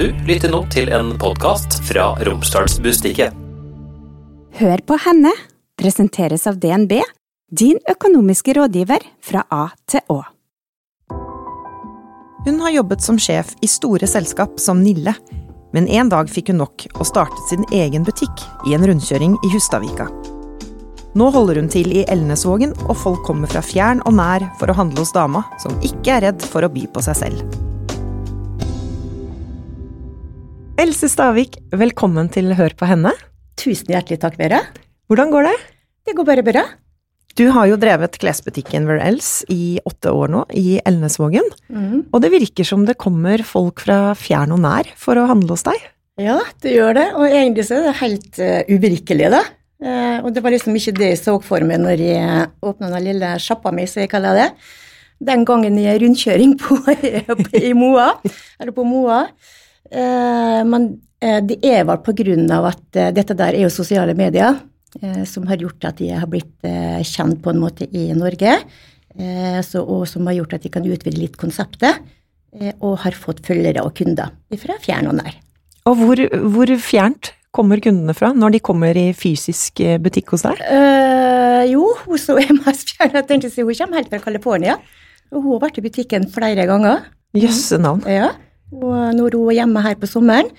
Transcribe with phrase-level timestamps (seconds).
[0.00, 3.34] Du lytter nå til en podkast fra Romsdalsbustiket.
[4.56, 5.28] Hør på henne
[5.76, 6.94] presenteres av DNB,
[7.52, 10.16] din økonomiske rådgiver fra A til Å.
[12.48, 15.12] Hun har jobbet som sjef i store selskap som Nille,
[15.76, 19.52] men en dag fikk hun nok og startet sin egen butikk i en rundkjøring i
[19.52, 20.08] Hustadvika.
[21.12, 24.80] Nå holder hun til i Elnesvågen, og folk kommer fra fjern og nær for å
[24.80, 27.68] handle hos dama, som ikke er redd for å by på seg selv.
[30.80, 33.10] Else Stavik, velkommen til Hør på henne.
[33.60, 34.62] Tusen hjertelig takk, Vera.
[35.10, 35.56] Hvordan går det?
[36.08, 36.62] Det går bare bra.
[37.36, 41.44] Du har jo drevet klesbutikken Where Else i åtte år nå, i Elnesvågen.
[41.68, 42.06] Mm.
[42.08, 45.66] Og det virker som det kommer folk fra fjern og nær for å handle hos
[45.68, 45.84] deg.
[46.22, 47.06] Ja, det gjør det.
[47.12, 49.44] Og egentlig så er det helt uh, uvirkelig, da.
[49.84, 53.08] Uh, og det var liksom ikke det jeg så for meg når jeg åpna den
[53.10, 54.50] lille sjappa mi, som jeg kaller det.
[55.28, 56.80] Den gangen i rundkjøring på,
[57.68, 58.14] i Moa,
[58.56, 59.26] eller på Moa.
[59.90, 60.84] Eh, men
[61.20, 64.60] eh, det er vel på grunn av at eh, dette der er jo sosiale medier
[65.02, 66.62] eh, som har gjort at jeg har blitt
[67.06, 68.58] kjent på en måte i Norge.
[69.18, 71.98] eh, så, og som har gjort at jeg kan utvide litt konseptet.
[72.54, 75.36] eh, og har fått følgere og kunder fra fjern og nær.
[75.86, 76.22] Og hvor,
[76.54, 80.60] hvor fjernt kommer kundene fra når de kommer i fysisk butikk hos deg?
[80.70, 84.22] Eh, jo, hun som er mest fjern, jeg tenkte å si, hun kommer helt fra
[84.22, 84.76] California.
[85.30, 87.04] Og hun har vært i butikken flere ganger.
[87.38, 88.02] Jøsse navn.
[88.10, 88.32] Ja,
[88.70, 90.50] og når hun er hjemme her på sommeren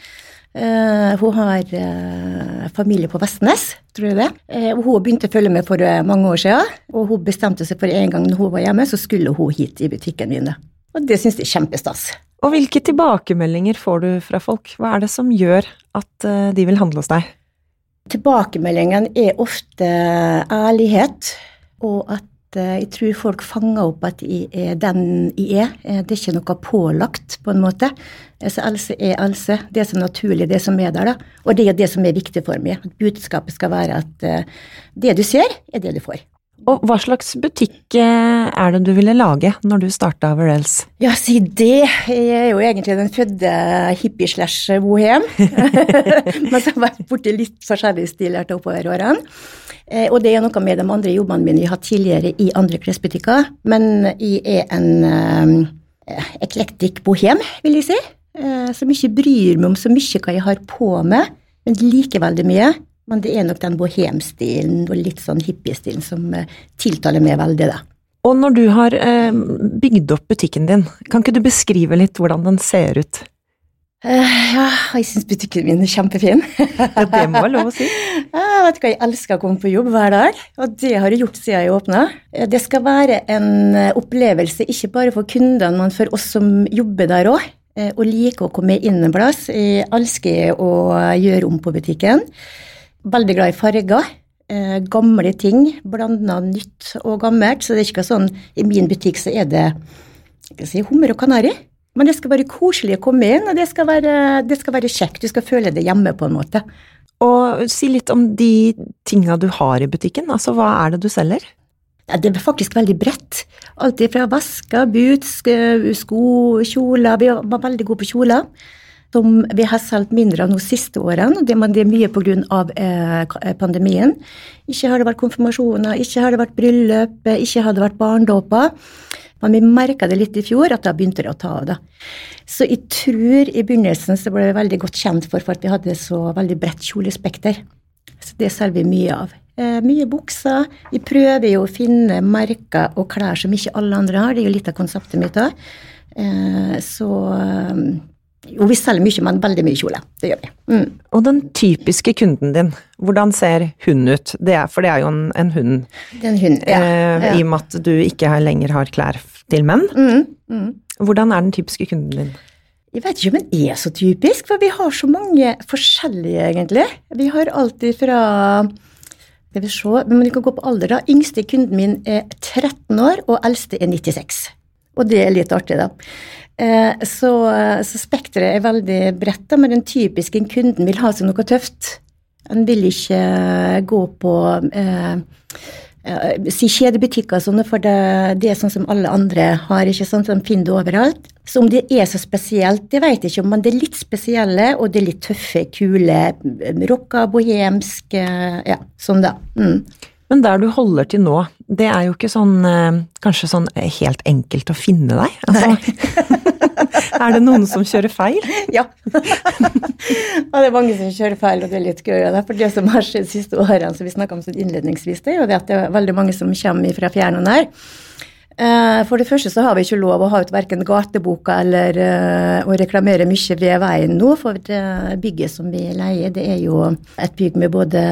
[0.52, 4.28] Uh, Hun har uh, familie på Vestnes, tror jeg det.
[4.52, 6.73] Uh, og hun begynte å følge med for eh, mange år siden.
[6.92, 9.80] Og hun bestemte seg for en gang når hun var hjemme, så skulle hun hit
[9.80, 10.52] i butikken min.
[10.92, 12.09] Og det syns jeg er kjempestas.
[12.44, 14.73] Og hvilke tilbakemeldinger får du fra folk?
[14.75, 17.31] Hva er det som gjør at eh, de vil handle hos deg?
[18.12, 19.88] Tilbakemeldingen er ofte
[20.52, 21.31] ærlighet,
[21.86, 25.70] og at eh, jeg tror folk fanger opp at jeg er den jeg er.
[25.84, 27.92] Eh, Det er ikke noe pålagt, på en måte.
[28.42, 29.60] Eh, Så Else er Else.
[29.72, 31.16] Det som er naturlig, det som er der, da.
[31.46, 32.80] Og det er det som er viktig for meg.
[32.84, 34.44] At budskapet skal være at eh,
[34.96, 36.20] det du ser, er det du får.
[36.70, 40.82] Og hva slags butikk eh, er det du ville lage når du starta Verels?
[41.02, 41.88] Ja, si det.
[42.12, 43.54] Jeg er jo egentlig den fødte
[44.02, 45.26] hippie-slash-bohem.
[46.52, 49.20] Men så har vært borti litt forskjellige stiler til oppover årene.
[49.92, 52.52] Eh, Og det er noe med de andre jobbene mine jeg har hatt tidligere i
[52.58, 53.50] andre klesbutikker.
[53.68, 53.90] Men
[54.22, 55.68] jeg er en
[56.08, 58.00] eh, eklektisk bohem, vil jeg si.
[58.38, 61.34] Eh, som ikke bryr meg om så mye hva jeg har på meg,
[61.68, 62.72] men likevel veldig mye.
[63.12, 66.48] Men det er nok den bohemstilen og litt sånn hippiestilen som eh,
[66.80, 67.82] tiltaler meg veldig, da.
[68.22, 69.34] Og når du har eh,
[69.82, 73.24] bygd opp butikken din, kan ikke du beskrive litt hvordan den ser ut?
[74.02, 74.18] Uh,
[74.56, 74.64] ja,
[74.98, 76.40] jeg syns butikken min er kjempefin.
[76.80, 77.86] Ja, det må være lov å si.
[77.86, 81.22] Jeg vet hva, jeg elsker å komme på jobb hver dag, og det har jeg
[81.22, 82.08] gjort siden jeg åpna.
[82.50, 87.30] Det skal være en opplevelse ikke bare for kundene, men for oss som jobber der
[87.34, 87.46] òg.
[87.96, 89.46] Og liker å komme inn en plass.
[89.48, 90.72] Jeg elsker å
[91.16, 92.26] gjøre om på butikken.
[93.01, 94.09] Veldig glad i farger.
[94.51, 95.63] Eh, gamle ting.
[95.88, 97.63] Blanda nytt og gammelt.
[97.66, 99.67] Så det er ikke sånn I min butikk så er det
[100.67, 101.53] si, hummer og kanari.
[101.97, 104.13] Men det skal være koselig å komme inn, og det skal være,
[104.47, 105.23] det skal være kjekt.
[105.23, 106.62] Du skal føle det hjemme, på en måte.
[107.22, 108.72] Og si litt om de
[109.07, 110.29] tinga du har i butikken.
[110.31, 111.44] Altså, hva er det du selger?
[112.07, 113.44] Ja, det er faktisk veldig bredt.
[113.83, 115.41] Alt fra vesker, boots,
[116.00, 116.23] sko,
[116.68, 117.19] kjoler.
[117.19, 118.47] Vi var veldig gode på kjoler.
[119.12, 121.44] Som vi har solgt mindre av de siste årene.
[121.44, 122.62] Det, det er mye pga.
[122.80, 124.16] Eh, pandemien.
[124.72, 128.72] Ikke har det vært konfirmasjoner, ikke har det vært bryllup, ikke har det vært barndåper.
[129.42, 131.68] Men vi merka det litt i fjor, at da begynte det å ta av.
[131.74, 131.78] da.
[132.46, 135.72] Så jeg tror i begynnelsen så ble vi veldig godt kjent for, for at vi
[135.72, 137.62] hadde så veldig bredt kjolespekter.
[138.22, 139.34] Så det selger vi mye av.
[139.60, 140.68] Eh, mye bukser.
[140.94, 144.36] Vi prøver jo å finne merker og klær som ikke alle andre har.
[144.36, 145.66] Det er jo litt av konseptet mitt òg.
[146.22, 147.82] Eh, så eh,
[148.50, 150.00] Jo, vi selger mye, men veldig mye kjole.
[150.22, 150.52] Det gjør vi.
[150.74, 150.85] Mm.
[151.13, 154.34] Og den typiske kunden din, hvordan ser hun ut?
[154.41, 155.75] Det er, for det er jo en, en hund,
[156.16, 156.63] Det er en hund.
[156.66, 156.80] Ja.
[156.81, 157.34] eh, ja.
[157.38, 159.19] i og med at du ikke lenger har klær
[159.51, 159.85] til menn.
[159.94, 160.72] Mm, mm.
[161.06, 162.31] Hvordan er den typiske kunden din?
[162.91, 166.88] Jeg vet ikke om den er så typisk, for vi har så mange forskjellige, egentlig.
[167.16, 168.18] Vi har alltid fra
[169.54, 171.00] det vi se, men vi kan gå på alder, da.
[171.12, 174.44] Yngste kunden min er 13 år, og eldste er 96.
[175.00, 175.92] Og det er litt artig, da.
[176.62, 177.31] Eh, Så,
[177.88, 181.98] så spekteret er veldig bredt, men den typiske kunden vil ha seg noe tøft.
[182.52, 183.22] Han vil ikke
[183.88, 184.34] gå på
[184.74, 185.13] eh,
[186.04, 187.98] eh, si kjedebutikker og sånne, for det,
[188.42, 191.30] det er sånn som alle andre har, ikke sant, de finner det overalt.
[191.48, 194.72] Så om det er så spesielt, det vet jeg ikke men det er litt spesielle,
[194.78, 196.22] og det er litt tøffe, kule,
[196.92, 199.36] rocka, bohemsk, eh, ja, sånn da.
[199.57, 199.81] Mm.
[200.31, 204.24] Men der du holder til nå, det er jo ikke sånn eh, kanskje sånn helt
[204.28, 205.42] enkelt å finne deg?
[205.51, 206.39] Altså,
[207.22, 208.39] Er det noen som kjører feil?
[208.78, 208.86] Ja.
[209.12, 209.68] ja.
[210.56, 212.22] det er mange som kjører feil, og det er litt gøy.
[212.30, 215.36] og For det som har skjedd de siste årene, som vi snakka om innledningsvis, det
[215.36, 217.68] er jo det at det er veldig mange som kommer fra fjern og nær.
[218.59, 221.98] Eh, for det første så har vi ikke lov å ha ut verken gateboka eller
[221.98, 224.81] uh, å reklamere mye ved veien nå, for det
[225.24, 228.03] bygget som vi leier, det er jo et bygg med både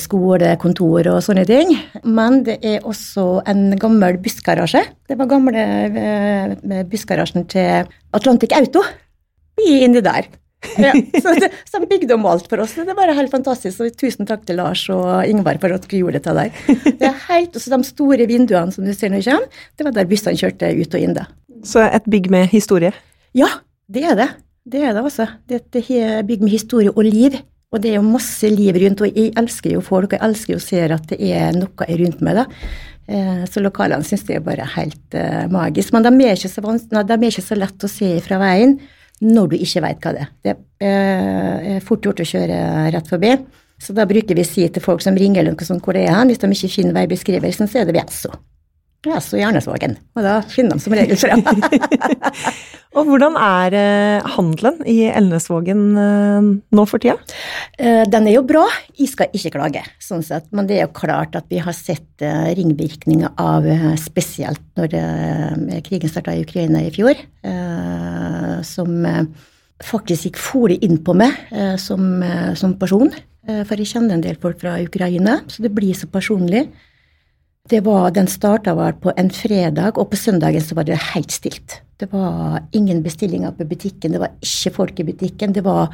[0.00, 1.74] skole, kontor og sånne ting.
[2.08, 4.82] Men det er også en gammel bussgarasje.
[5.10, 5.64] Det var gamle
[6.90, 8.84] bussgarasjen til Atlantic Auto.
[9.60, 10.30] Vi er inni der.
[10.76, 10.92] Ja,
[11.24, 12.74] så, det, så de bygde om alt for oss.
[12.76, 13.78] Det er bare helt fantastisk.
[13.78, 16.90] Så tusen takk til Lars og Ingvar for at dere gjorde dette der.
[17.00, 19.96] Det er helt, også De store vinduene som du ser når du kommer, det var
[19.96, 21.16] der bussene kjørte ut og inn.
[21.16, 21.26] da.
[21.66, 22.92] Så et bygg med historie?
[23.36, 23.48] Ja,
[23.90, 24.28] det er det.
[24.70, 25.26] Det er det altså.
[25.48, 27.40] Det er et bygg med historie og liv.
[27.70, 30.56] Og det er jo masse liv rundt, og jeg elsker jo folk, og jeg elsker
[30.56, 32.40] jo å se at det er noe jeg rundt meg.
[32.40, 32.46] da.
[33.10, 35.94] Eh, så lokalene syns det er bare helt uh, magisk.
[35.94, 38.76] Men er, de er ikke så lett å se fra veien
[39.20, 40.30] når du ikke veit hva det er.
[40.44, 40.54] Det
[40.86, 42.60] eh, er fort gjort å kjøre
[42.94, 43.34] rett forbi.
[43.80, 46.16] Så da bruker vi si til folk som ringer eller noe sånt hvor det er
[46.16, 47.96] hen, hvis de ikke finner veibeskrivelsen, så er det
[49.06, 49.32] Vjesso.
[49.32, 49.96] så Jernesvågen.
[50.16, 51.40] Og da finner de som regel frem.
[52.96, 57.16] og hvordan er eh, handelen i Elnesvågen eh, nå for tida?
[57.80, 58.66] Den er jo bra.
[58.98, 60.50] Jeg skal ikke klage, sånn sett.
[60.52, 63.64] Men det er jo klart at vi har sett ringvirkninger av
[64.00, 64.92] spesielt når
[65.86, 67.16] krigen starta i Ukraina i fjor
[68.66, 69.24] som eh,
[69.84, 73.12] faktisk gikk fole inn på meg eh, som, eh, som, person.
[73.50, 76.66] For jeg kjenner en del folk fra Ukraina, så det blir så personlig.
[77.70, 81.80] Det var, Den starta på en fredag, og på søndagen så var det helt stilt.
[82.00, 85.52] Det var ingen bestillinger på butikken, det var ikke folk i butikken.
[85.54, 85.92] Det var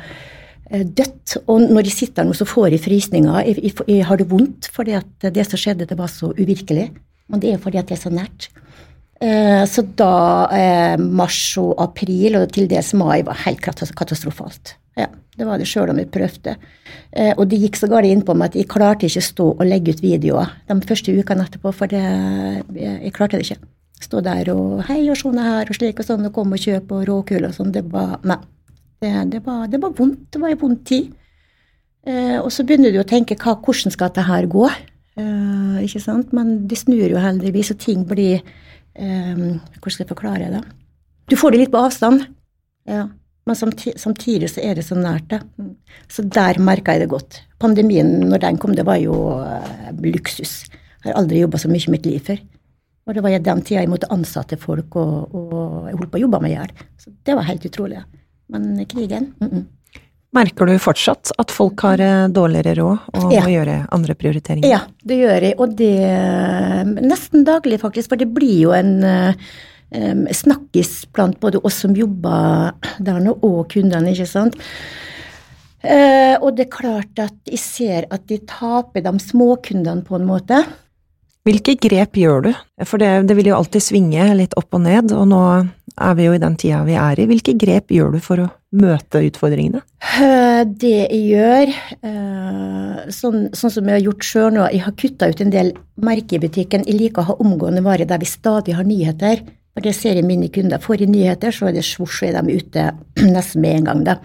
[0.70, 1.36] dødt.
[1.46, 3.40] Og når de sitter nå, så får jeg frysninger.
[3.46, 6.88] Jeg, jeg, jeg, har det vondt fordi at det som skjedde, det var så uvirkelig.
[7.28, 8.48] Men det er fordi at det er så nært.
[9.20, 10.14] Eh, så da
[10.52, 14.76] eh, mars og april, og til dels mai, var helt katastrofalt.
[14.96, 16.56] Ja, det var det sjøl om jeg prøvde.
[17.12, 19.92] Eh, og det gikk så galt innpå meg at jeg klarte ikke stå og legge
[19.92, 22.02] ut videoer de første ukene etterpå, for det,
[22.80, 23.72] jeg klarte det ikke.
[24.06, 26.98] Stå der og hei og sånn her og slik og sånn, og komme og kjøpe
[26.98, 27.72] og råkul og sånn.
[27.76, 28.40] Det var Nei.
[28.96, 30.26] Det, det, var, det var vondt.
[30.32, 31.12] Det var en vond tid.
[32.40, 34.68] og så begynner du å tenke hva, hvordan skal dette her gå?
[35.84, 36.32] ikke sant?
[36.36, 38.40] Men det snur jo heldigvis, og ting blir
[38.98, 40.62] um, Hvordan skal jeg forklare det?
[41.30, 42.26] Du får det litt på avstand,
[42.86, 43.08] ja.
[43.46, 45.28] Men samtidig, så er det så nært.
[45.30, 45.40] det.
[46.10, 47.40] Så der merka jeg det godt.
[47.62, 50.64] Pandemien, når den kom, det var jo uh, luksus.
[51.04, 52.42] Jeg har aldri jobba så mye i mitt liv før.
[53.06, 56.24] Og det var den tida jeg måtte ansette folk, og, og jeg holdt på å
[56.24, 56.74] jobbe meg i hjel.
[56.98, 58.02] Så det var helt utrolig.
[58.50, 59.64] Men krigen mm -mm.
[60.34, 63.42] Merker du fortsatt at folk har eh, dårligere råd og ja.
[63.42, 64.68] må gjøre andre prioriteringer?
[64.68, 65.96] Ja, det gjør jeg, og det
[67.06, 68.08] nesten daglig, faktisk.
[68.08, 69.04] For det blir jo en
[69.90, 74.58] snakkis blant både oss som jobber der nå, og kundene, ikke sant.
[75.86, 80.26] Uh, og det er klart at jeg ser at de taper de småkundene på en
[80.26, 80.64] måte.
[81.46, 82.52] Hvilke grep gjør du?
[82.82, 85.42] For det, det, vil jo alltid svinge litt opp og ned, og nå
[85.94, 87.26] er vi jo i den tida vi er i.
[87.30, 89.84] Hvilke grep gjør du for å møte utfordringene?
[90.18, 91.72] Eh, det jeg gjør,
[92.08, 95.70] eh, sånn, sånn som jeg har gjort sjøl nå, jeg har kutta ut en del
[96.02, 96.86] merker i butikken.
[96.88, 99.46] Jeg liker å ha omgående varer der vi stadig har nyheter.
[99.76, 100.80] For jeg ser jeg mine kunder.
[100.80, 102.88] Får i nyheter, så er det svosj, så er de ute
[103.36, 104.04] nesten med en gang.
[104.06, 104.18] da.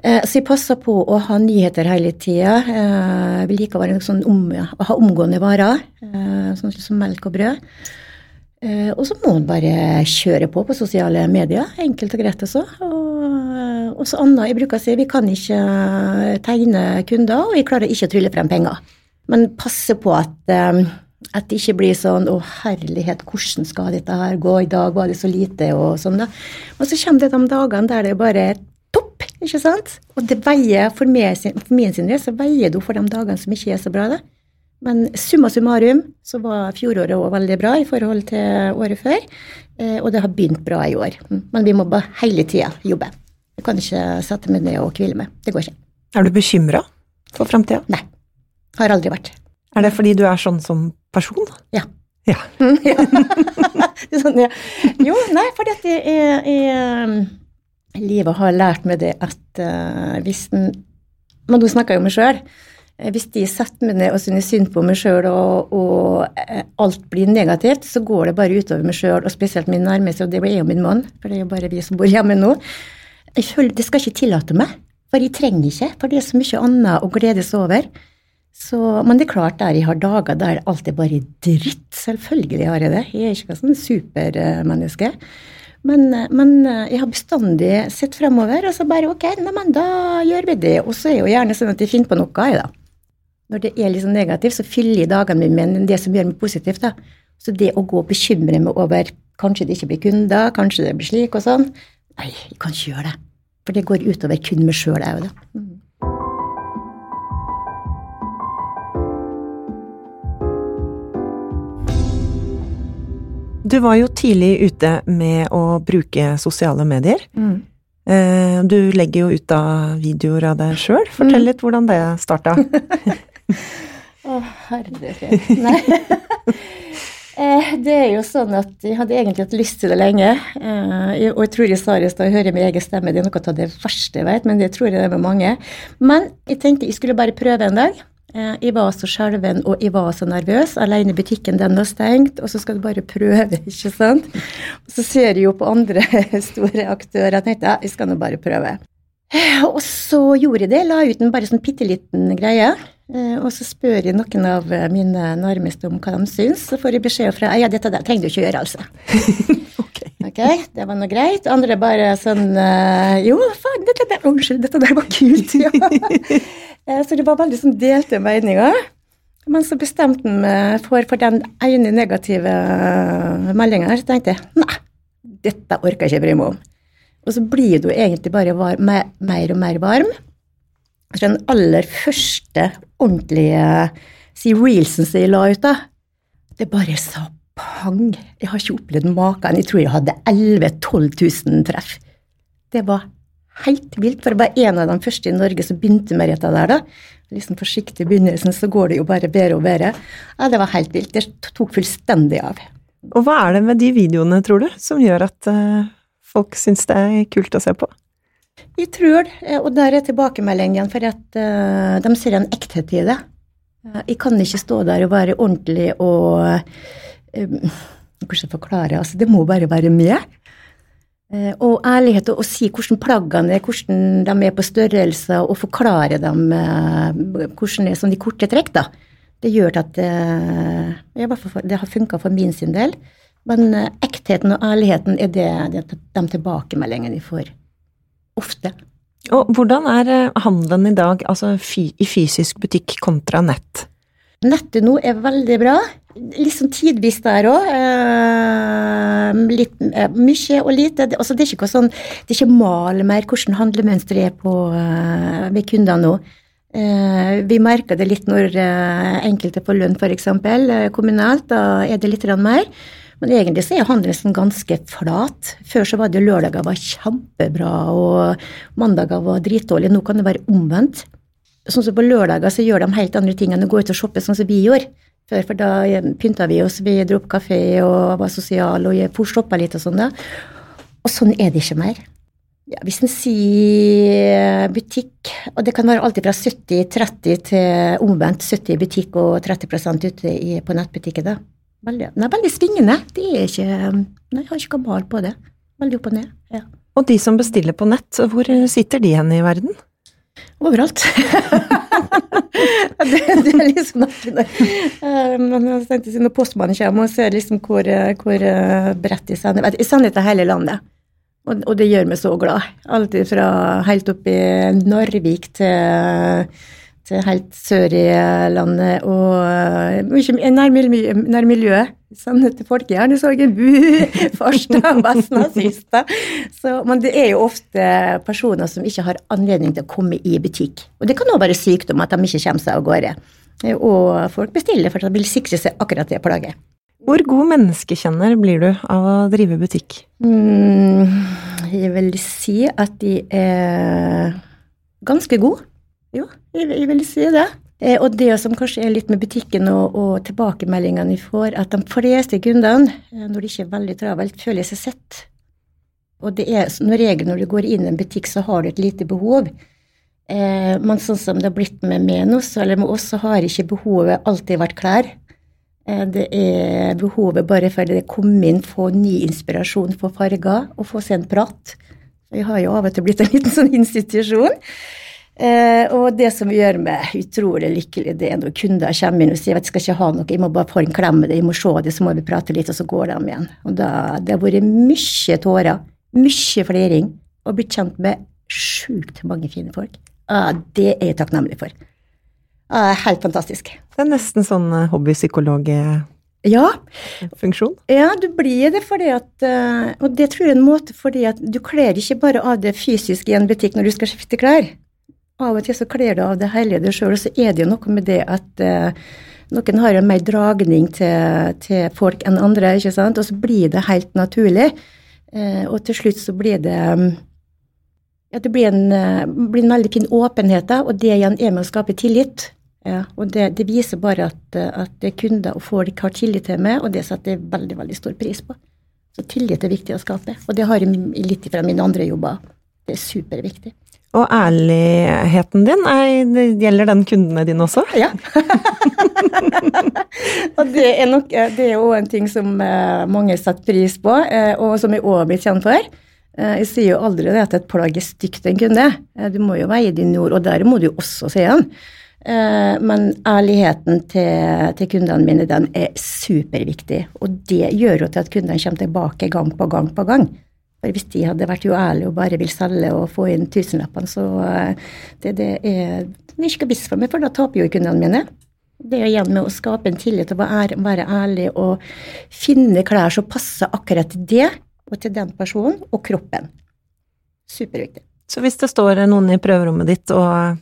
[0.00, 2.54] Eh, så jeg passer på å ha nyheter hele tida.
[2.62, 7.34] Eh, vi liker å, sånn om, å ha omgående varer, eh, sånn som melk og
[7.36, 7.66] brød.
[8.60, 11.70] Og så må man bare kjøre på på sosiale medier.
[11.80, 12.60] Enkelt og greit også.
[12.84, 15.60] Og, og så annet jeg bruker å si, vi kan ikke
[16.44, 18.82] tegne kunder, og vi klarer ikke å trylle frem penger.
[19.32, 20.34] Men passe på at,
[21.34, 24.62] at det ikke blir sånn 'Å, herlighet, hvordan skal dette her gå?
[24.62, 26.26] I dag var det så lite', og sånn, da.
[26.78, 28.54] Men så kommer det de dagene der det bare
[28.92, 30.00] topp, ikke sant?
[30.16, 33.38] Og det veier, for, meg, for min sin del, så veier det for de dagene
[33.38, 34.18] som ikke er så bra, da.
[34.80, 39.18] Men summa summarum så var fjoråret òg veldig bra i forhold til året før.
[39.80, 41.18] Eh, og det har begynt bra i år.
[41.28, 43.10] Men vi må bare hele tida jobbe.
[43.58, 45.28] Jeg kan ikke sette meg ned og hvile meg.
[45.44, 45.76] Det går ikke.
[46.16, 46.80] Er du bekymra
[47.36, 47.82] for framtida?
[47.92, 48.00] Nei.
[48.78, 49.34] Har aldri vært.
[49.76, 51.50] Er det fordi du er sånn som person?
[51.74, 51.84] Ja.
[52.28, 52.36] Ja.
[52.90, 52.96] ja.
[54.20, 54.50] sånn, ja.
[55.02, 57.28] Jo, nei, fordi at jeg er
[57.98, 60.70] livet har lært meg det at uh, hvis den
[61.50, 62.36] Men nå snakker jeg om meg sjøl.
[63.00, 66.60] Eh, hvis de setter meg ned og synes synd på meg sjøl, og, og, eh,
[66.78, 70.30] alt blir negativt, så går det bare utover meg sjøl, og spesielt min nærmeste, og
[70.30, 72.52] det er jo min mann, for det er jo bare vi som bor hjemme nå.
[73.34, 74.76] Jeg føler Det skal ikke tillate meg,
[75.10, 77.90] for jeg trenger ikke, for det er så mye annet å gledes over.
[78.56, 81.86] Så, men det er klart der jeg har dager der alt er bare dritt.
[81.96, 83.06] Selvfølgelig har jeg det.
[83.14, 85.14] Jeg er ikke sånn supermenneske.
[85.86, 86.50] Men, men
[86.90, 89.86] jeg har bestandig sett fremover, og så bare ok, neimen da
[90.28, 90.74] gjør vi det.
[90.84, 92.68] Og så er det jo gjerne sånn at jeg finner på noe, jeg, da.
[93.50, 96.28] Når det er litt sånn negativt, så fyller jeg dagene mine med det som gjør
[96.28, 96.92] meg positivt, da.
[97.40, 99.08] Så det å gå og bekymre meg over
[99.40, 101.70] kanskje det ikke blir kunder, kanskje det blir slik og sånn,
[102.20, 103.16] nei, jeg kan ikke gjøre det.
[103.64, 105.32] For det går utover kun meg sjøl òg, da.
[113.62, 117.20] Du var jo tidlig ute med å bruke sosiale medier.
[117.36, 117.58] Mm.
[118.10, 121.06] Eh, Du legger jo ut av videoer av deg sjøl.
[121.12, 122.56] Fortell litt hvordan det starta.
[124.30, 124.40] Å,
[124.70, 125.48] herregud.
[125.64, 125.80] Nei.
[127.40, 130.32] Eh, Det er jo sånn at jeg hadde egentlig hatt lyst til det lenge.
[130.60, 133.24] eh, Og jeg tror jeg sa i stad, jeg hører min egen stemme, det er
[133.30, 135.54] noe av det verste jeg vet, men det tror jeg det er med mange.
[136.04, 137.96] Men jeg tenkte jeg skulle bare prøve en dag.
[138.34, 140.76] Eh, Jeg var så skjelven og jeg var så nervøs.
[140.78, 144.28] Alene i butikken, den var stengt, og så skal du bare prøve, ikke sant.
[144.86, 146.04] Og så ser jeg jo på andre
[146.50, 148.76] store aktører, og tenkte ja, jeg skal nå bare prøve.
[149.70, 152.72] Og så gjorde jeg det, la ut en bare sånn bitte liten greie.
[153.10, 156.78] Eh, Og så spør jeg noen av eh, mine nærmeste om hva de syns, så
[156.78, 158.78] får jeg beskjed fra ja, dette der trenger du ikke gjøre, altså.
[160.30, 160.36] Ok.
[160.76, 161.46] Det var nå greit.
[161.50, 165.70] Andre bare sånn eh, Jo, faen, dette der, unnskyld, dette der var kult, ja.
[166.88, 168.76] Eh, så det var veldig sånn delte meninger.
[169.50, 172.52] Men så bestemte han meg for, for den ene negative
[173.56, 174.76] meldinga, så tenkte jeg nei,
[175.46, 176.58] dette orker jeg ikke bry meg om.
[177.26, 180.10] Og så blir du egentlig bare var, mer, mer og mer varm.
[181.10, 182.68] Så den aller første
[183.00, 183.90] ordentlige
[184.38, 185.74] si reelsen som jeg la ut, da,
[186.60, 187.26] det bare sa
[187.58, 188.14] pang.
[188.40, 189.58] Jeg har ikke opplevd maken.
[189.58, 191.96] Jeg tror jeg hadde 11 000-12 000 treff.
[192.70, 193.08] Det var
[193.66, 196.50] helt vilt, for jeg var en av de første i Norge som begynte med dette
[196.54, 196.66] der.
[196.74, 196.80] da.
[197.30, 199.92] Liksom Forsiktig i begynnelsen, så går det jo bare bedre og bedre.
[200.38, 201.12] Ja, Det var helt vilt.
[201.14, 202.58] Det tok fullstendig av.
[203.14, 205.88] Og hva er det med de videoene, tror du, som gjør at eh,
[206.34, 207.88] folk syns det er kult å se på?
[208.76, 213.06] Jeg tror, det, og der er tilbakemeldingen, for at eh, de ser en ekthet i
[213.08, 213.16] det.
[213.86, 216.60] Eh, Jeg kan ikke stå der og være ordentlig og
[218.20, 218.98] Hvordan forklare?
[218.98, 220.18] Altså, det må bare være med.
[221.30, 225.58] Eh, og ærlighet og å si hvordan plaggene er, hvordan de er på størrelse, og
[225.60, 228.88] forklare dem eh, hvordan det er sånn i korte trekk, da.
[229.40, 230.10] Det gjør at det,
[231.16, 232.92] i hvert fall det har funka for min sin del.
[233.48, 237.52] Men eh, ektheten og ærligheten er det, det de tilbakemeldingene jeg får.
[238.40, 238.74] Ofte.
[239.34, 243.86] Og hvordan er eh, handelen i dag, altså i fysisk butikk kontra nett?
[244.44, 245.78] Nettet nå er veldig bra.
[246.18, 247.68] Litt sånn tidvis der òg.
[247.70, 251.06] Eh, litt, eh, mye og lite.
[251.14, 255.50] Altså det er ikke sånn, det er ikke mal mer hvordan handlemønsteret er på eh,
[255.54, 256.16] ved kundene nå.
[256.70, 260.26] Eh, vi merker det litt når eh, enkelte får lønn, f.eks.
[260.26, 261.46] Eh, kommunalt.
[261.50, 262.66] Da er det litt mer.
[263.20, 265.54] Men egentlig så er handelen ganske flat.
[265.68, 269.92] Før så var det lørdager var kjempebra, og mandager var dritdårlige.
[269.92, 271.04] Nå kan det være omvendt.
[271.68, 273.98] Sånn som på lørdager så gjør de helt andre ting enn å gå ut og
[273.98, 274.88] shoppe, sånn som vi gjorde.
[275.30, 279.20] Før, for da eh, pynta vi oss, vi dro på kafé og var sosiale og
[279.30, 280.00] shoppa litt og sånn.
[280.00, 280.08] da.
[281.06, 282.00] Og sånn er det ikke mer.
[282.70, 288.74] Ja, hvis en sier butikk, og det kan være alltid fra 70-30 til omvendt 70
[288.74, 291.26] i butikk og 30 ute i, på nettbutikken.
[291.26, 291.38] da.
[291.86, 292.98] Veldig, nei, veldig svingende.
[293.16, 295.34] Det er ikke Nei, jeg har ikke kabal på det.
[295.82, 296.30] Veldig opp og ned.
[296.54, 296.66] ja.
[296.98, 299.74] Og de som bestiller på nett, hvor sitter de hen i verden?
[300.60, 301.02] Overalt.
[303.10, 304.04] det, det er liksom.
[304.04, 309.28] Eh, Men jeg tenkte siden postmannen kommer og ser liksom hvor, eh, hvor eh, bredt
[309.30, 310.82] de sender Jeg sender til hele landet,
[311.46, 312.66] og, og det gjør meg så glad.
[312.88, 313.46] Alltid fra
[313.88, 314.40] helt opp i
[314.80, 316.54] Narvik til
[317.26, 318.04] helt sør i
[318.54, 321.96] landet, og eh, mye nærmiljø, nærmiljøet.
[322.10, 323.68] Sender til en Bu,
[324.38, 326.02] Farstad, og Sista.
[326.58, 327.84] Så, men det er jo ofte
[328.26, 330.88] personer som ikke har anledning til å komme i butikk.
[330.98, 333.14] Og det kan også være sykdom, at de ikke kommer seg av gårde.
[333.76, 336.58] Og folk bestiller for at de vil sikre seg akkurat det plaget.
[337.06, 340.02] Hvor god menneskekjenner blir du av å drive butikk?
[340.20, 341.08] Mm,
[341.72, 344.34] jeg vil si at de er
[345.06, 345.64] ganske gode.
[346.16, 346.26] Jo,
[346.56, 347.46] jeg, jeg vil si det.
[347.80, 351.70] Eh, Og det som kanskje er litt med butikken og, og tilbakemeldingene vi får, at
[351.74, 355.20] de fleste kundene, eh, når det ikke er veldig travelt, føler seg sett.
[356.20, 358.68] Og det er som regel når du går inn i en butikk, så har du
[358.72, 359.48] et lite behov.
[360.30, 363.70] Eh, men sånn som det har blitt med meg eller med oss, så har ikke
[363.72, 365.08] behovet alltid vært klær.
[365.88, 370.86] Eh, Det er behovet bare for det komme inn, få ny inspirasjon, få farger og
[370.86, 371.76] få seg en prat.
[372.30, 374.58] Vi har jo av og til blitt en liten sånn institusjon.
[375.40, 379.38] Eh, og det som gjør meg utrolig lykkelig, det er når kunder kommer inn og
[379.40, 381.38] sier at jeg skal ikke ha noe, jeg må bare få en klem med det,
[381.38, 383.46] jeg må se det, så må vi prate litt, og så går de igjen.
[383.64, 383.88] Og da,
[384.20, 385.80] Det har vært mye tårer,
[386.12, 387.08] mye fliring,
[387.48, 388.20] og blitt kjent med
[388.52, 389.96] sjukt mange fine folk.
[390.28, 391.72] Ah, det er jeg takknemlig for.
[392.68, 393.72] Ah, helt fantastisk.
[393.72, 395.72] Det er nesten sånn hobbypsykolog...
[395.72, 397.74] hobbypsykologfunksjon.
[397.88, 400.94] Ja, ja, du blir det fordi at eh, Og det tror jeg er en måte
[400.96, 404.12] fordi at du kler ikke bare av det fysiske i en butikk når du skal
[404.12, 404.70] skifte klær
[405.46, 407.64] av og til så kler du av det hele deg sjøl, og så er det
[407.64, 408.92] jo noe med det at eh,
[409.50, 413.72] noen har en mer dragning til, til, folk enn andre, ikke sant, og så blir
[413.72, 414.70] det helt naturlig.
[415.32, 416.78] Eh, og til slutt så blir det
[418.30, 421.50] ja, det blir en, uh, blir en, veldig fin åpenhet, da, og det igjen er
[421.50, 422.52] med å skape tillit.
[422.86, 426.78] Ja, og det, det, viser bare at, at kunder og folk har tillit til meg,
[426.80, 428.54] og det setter jeg veldig veldig stor pris på.
[429.18, 432.38] Så tillit er viktig å skape, og det har jeg litt fra mine andre jobber.
[432.86, 433.74] Det er superviktig.
[434.10, 437.84] Og ærligheten din, er, gjelder den kundene dine også?
[437.94, 438.08] Ja.
[440.58, 444.16] og det er nok det er jo en ting som eh, mange setter pris på,
[444.26, 445.86] eh, og som jeg òg har blitt kjent for.
[446.34, 448.88] Eh, jeg sier jo aldri det at et plagg er stygt en kunde.
[449.30, 451.68] Du må jo veie dine ord, og der må du jo også si den.
[452.20, 457.06] Men ærligheten til, til, kundene mine, den er superviktig.
[457.22, 460.26] Og det gjør jo til at kundene kommer tilbake gang på gang på gang.
[460.80, 464.24] For hvis de hadde vært uærlige og bare vil selge og få inn tusenlappene, så
[464.46, 466.06] eh, det, det er
[466.40, 468.20] det er ikke for meg, for da taper jo kundene mine.
[468.80, 471.82] Det er igjen med å skape en tillit og være ærlig og
[472.32, 474.48] finne klær som passer akkurat til det
[474.88, 476.48] og til den personen og kroppen.
[477.50, 478.06] Superviktig.
[478.30, 480.56] Så hvis det står noen i prøverommet ditt og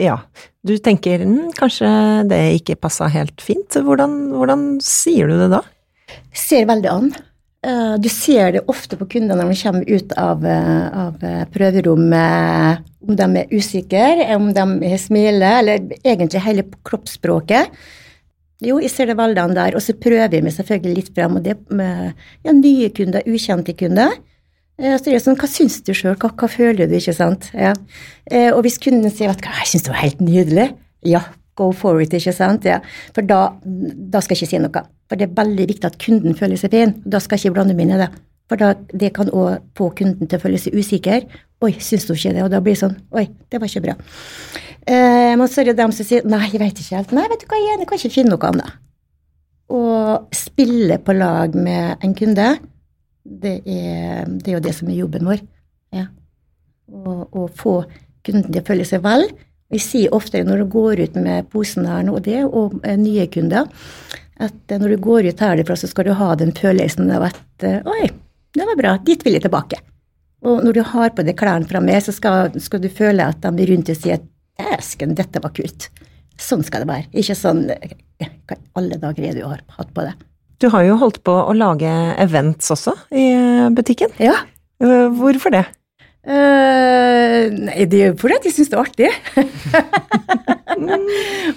[0.00, 0.16] ja,
[0.64, 1.88] du tenker hm, kanskje
[2.30, 5.62] det ikke passa helt fint, hvordan, hvordan sier du det da?
[6.36, 7.10] Ser veldig an.
[7.66, 11.44] Eh, du ser det ofte på kundene når de kommer ut av, eh, av eh,
[11.50, 17.72] prøverommet, om de er usikre, om de smiler, eller egentlig hele kroppsspråket.
[18.62, 19.74] Jo, jeg ser det veldig der.
[19.76, 22.14] Og så prøver vi selvfølgelig litt frem, og det med
[22.46, 24.14] ja, nye kunder, ukjente kunder.
[24.76, 27.48] Så det er sånn, Hva syns du sjøl, hva, hva, føler du, ikke sant?
[27.56, 27.72] Ja.
[28.52, 30.66] Og hvis kunden sier at jeg syns det var helt nydelig,
[31.08, 31.22] ja,
[31.56, 32.66] go for it, ikke sant?
[32.68, 32.80] Ja.
[33.16, 34.84] For da, da, skal jeg ikke si noe.
[35.08, 36.94] For det er veldig viktig at kunden føler seg fin.
[37.04, 38.10] Da skal jeg ikke blande meg det.
[38.46, 41.26] For da, det kan òg få kunden til å føle seg usikker.
[41.66, 42.44] Oi, syns du ikke det?
[42.44, 43.96] Og da blir det sånn Oi, det var ikke bra.
[44.86, 47.14] Eh, men så er det dem som sier nei, jeg veit ikke helt.
[47.16, 48.76] Nei, vet du hva, jeg kan ikke finne noe annet.
[49.66, 49.82] Å
[50.36, 52.50] spille på lag med en kunde,
[53.26, 55.42] det er, det er jo det som er jobben vår.
[55.96, 56.06] Ja.
[56.86, 57.80] Å få
[58.26, 59.26] kunden til å føle seg vel
[59.72, 63.26] vi sier ofte når du går ut med posen her nå, det, og eh, nye
[63.32, 63.66] kunder,
[64.38, 67.66] at eh, når du går ut herfra, så skal du ha den følelsen av at
[67.66, 68.06] eh, oi,
[68.56, 69.80] det var bra, dit vil jeg tilbake.
[70.46, 73.40] Og når du har på deg klærne fra meg, så skal, skal, du føle at
[73.42, 74.28] de blir rundt og sier at
[74.60, 75.88] dæsken, dette var kult.
[76.40, 77.08] Sånn skal det være.
[77.16, 80.12] Ikke sånn hva alle dager er du har hatt på det.
[80.62, 81.90] Du har jo holdt på å lage
[82.22, 83.26] events også i
[83.76, 84.12] butikken.
[84.22, 84.38] Ja.
[84.78, 85.64] Hvorfor det?
[86.26, 89.10] Uh, nei, det er jo fordi jeg syns det er artig.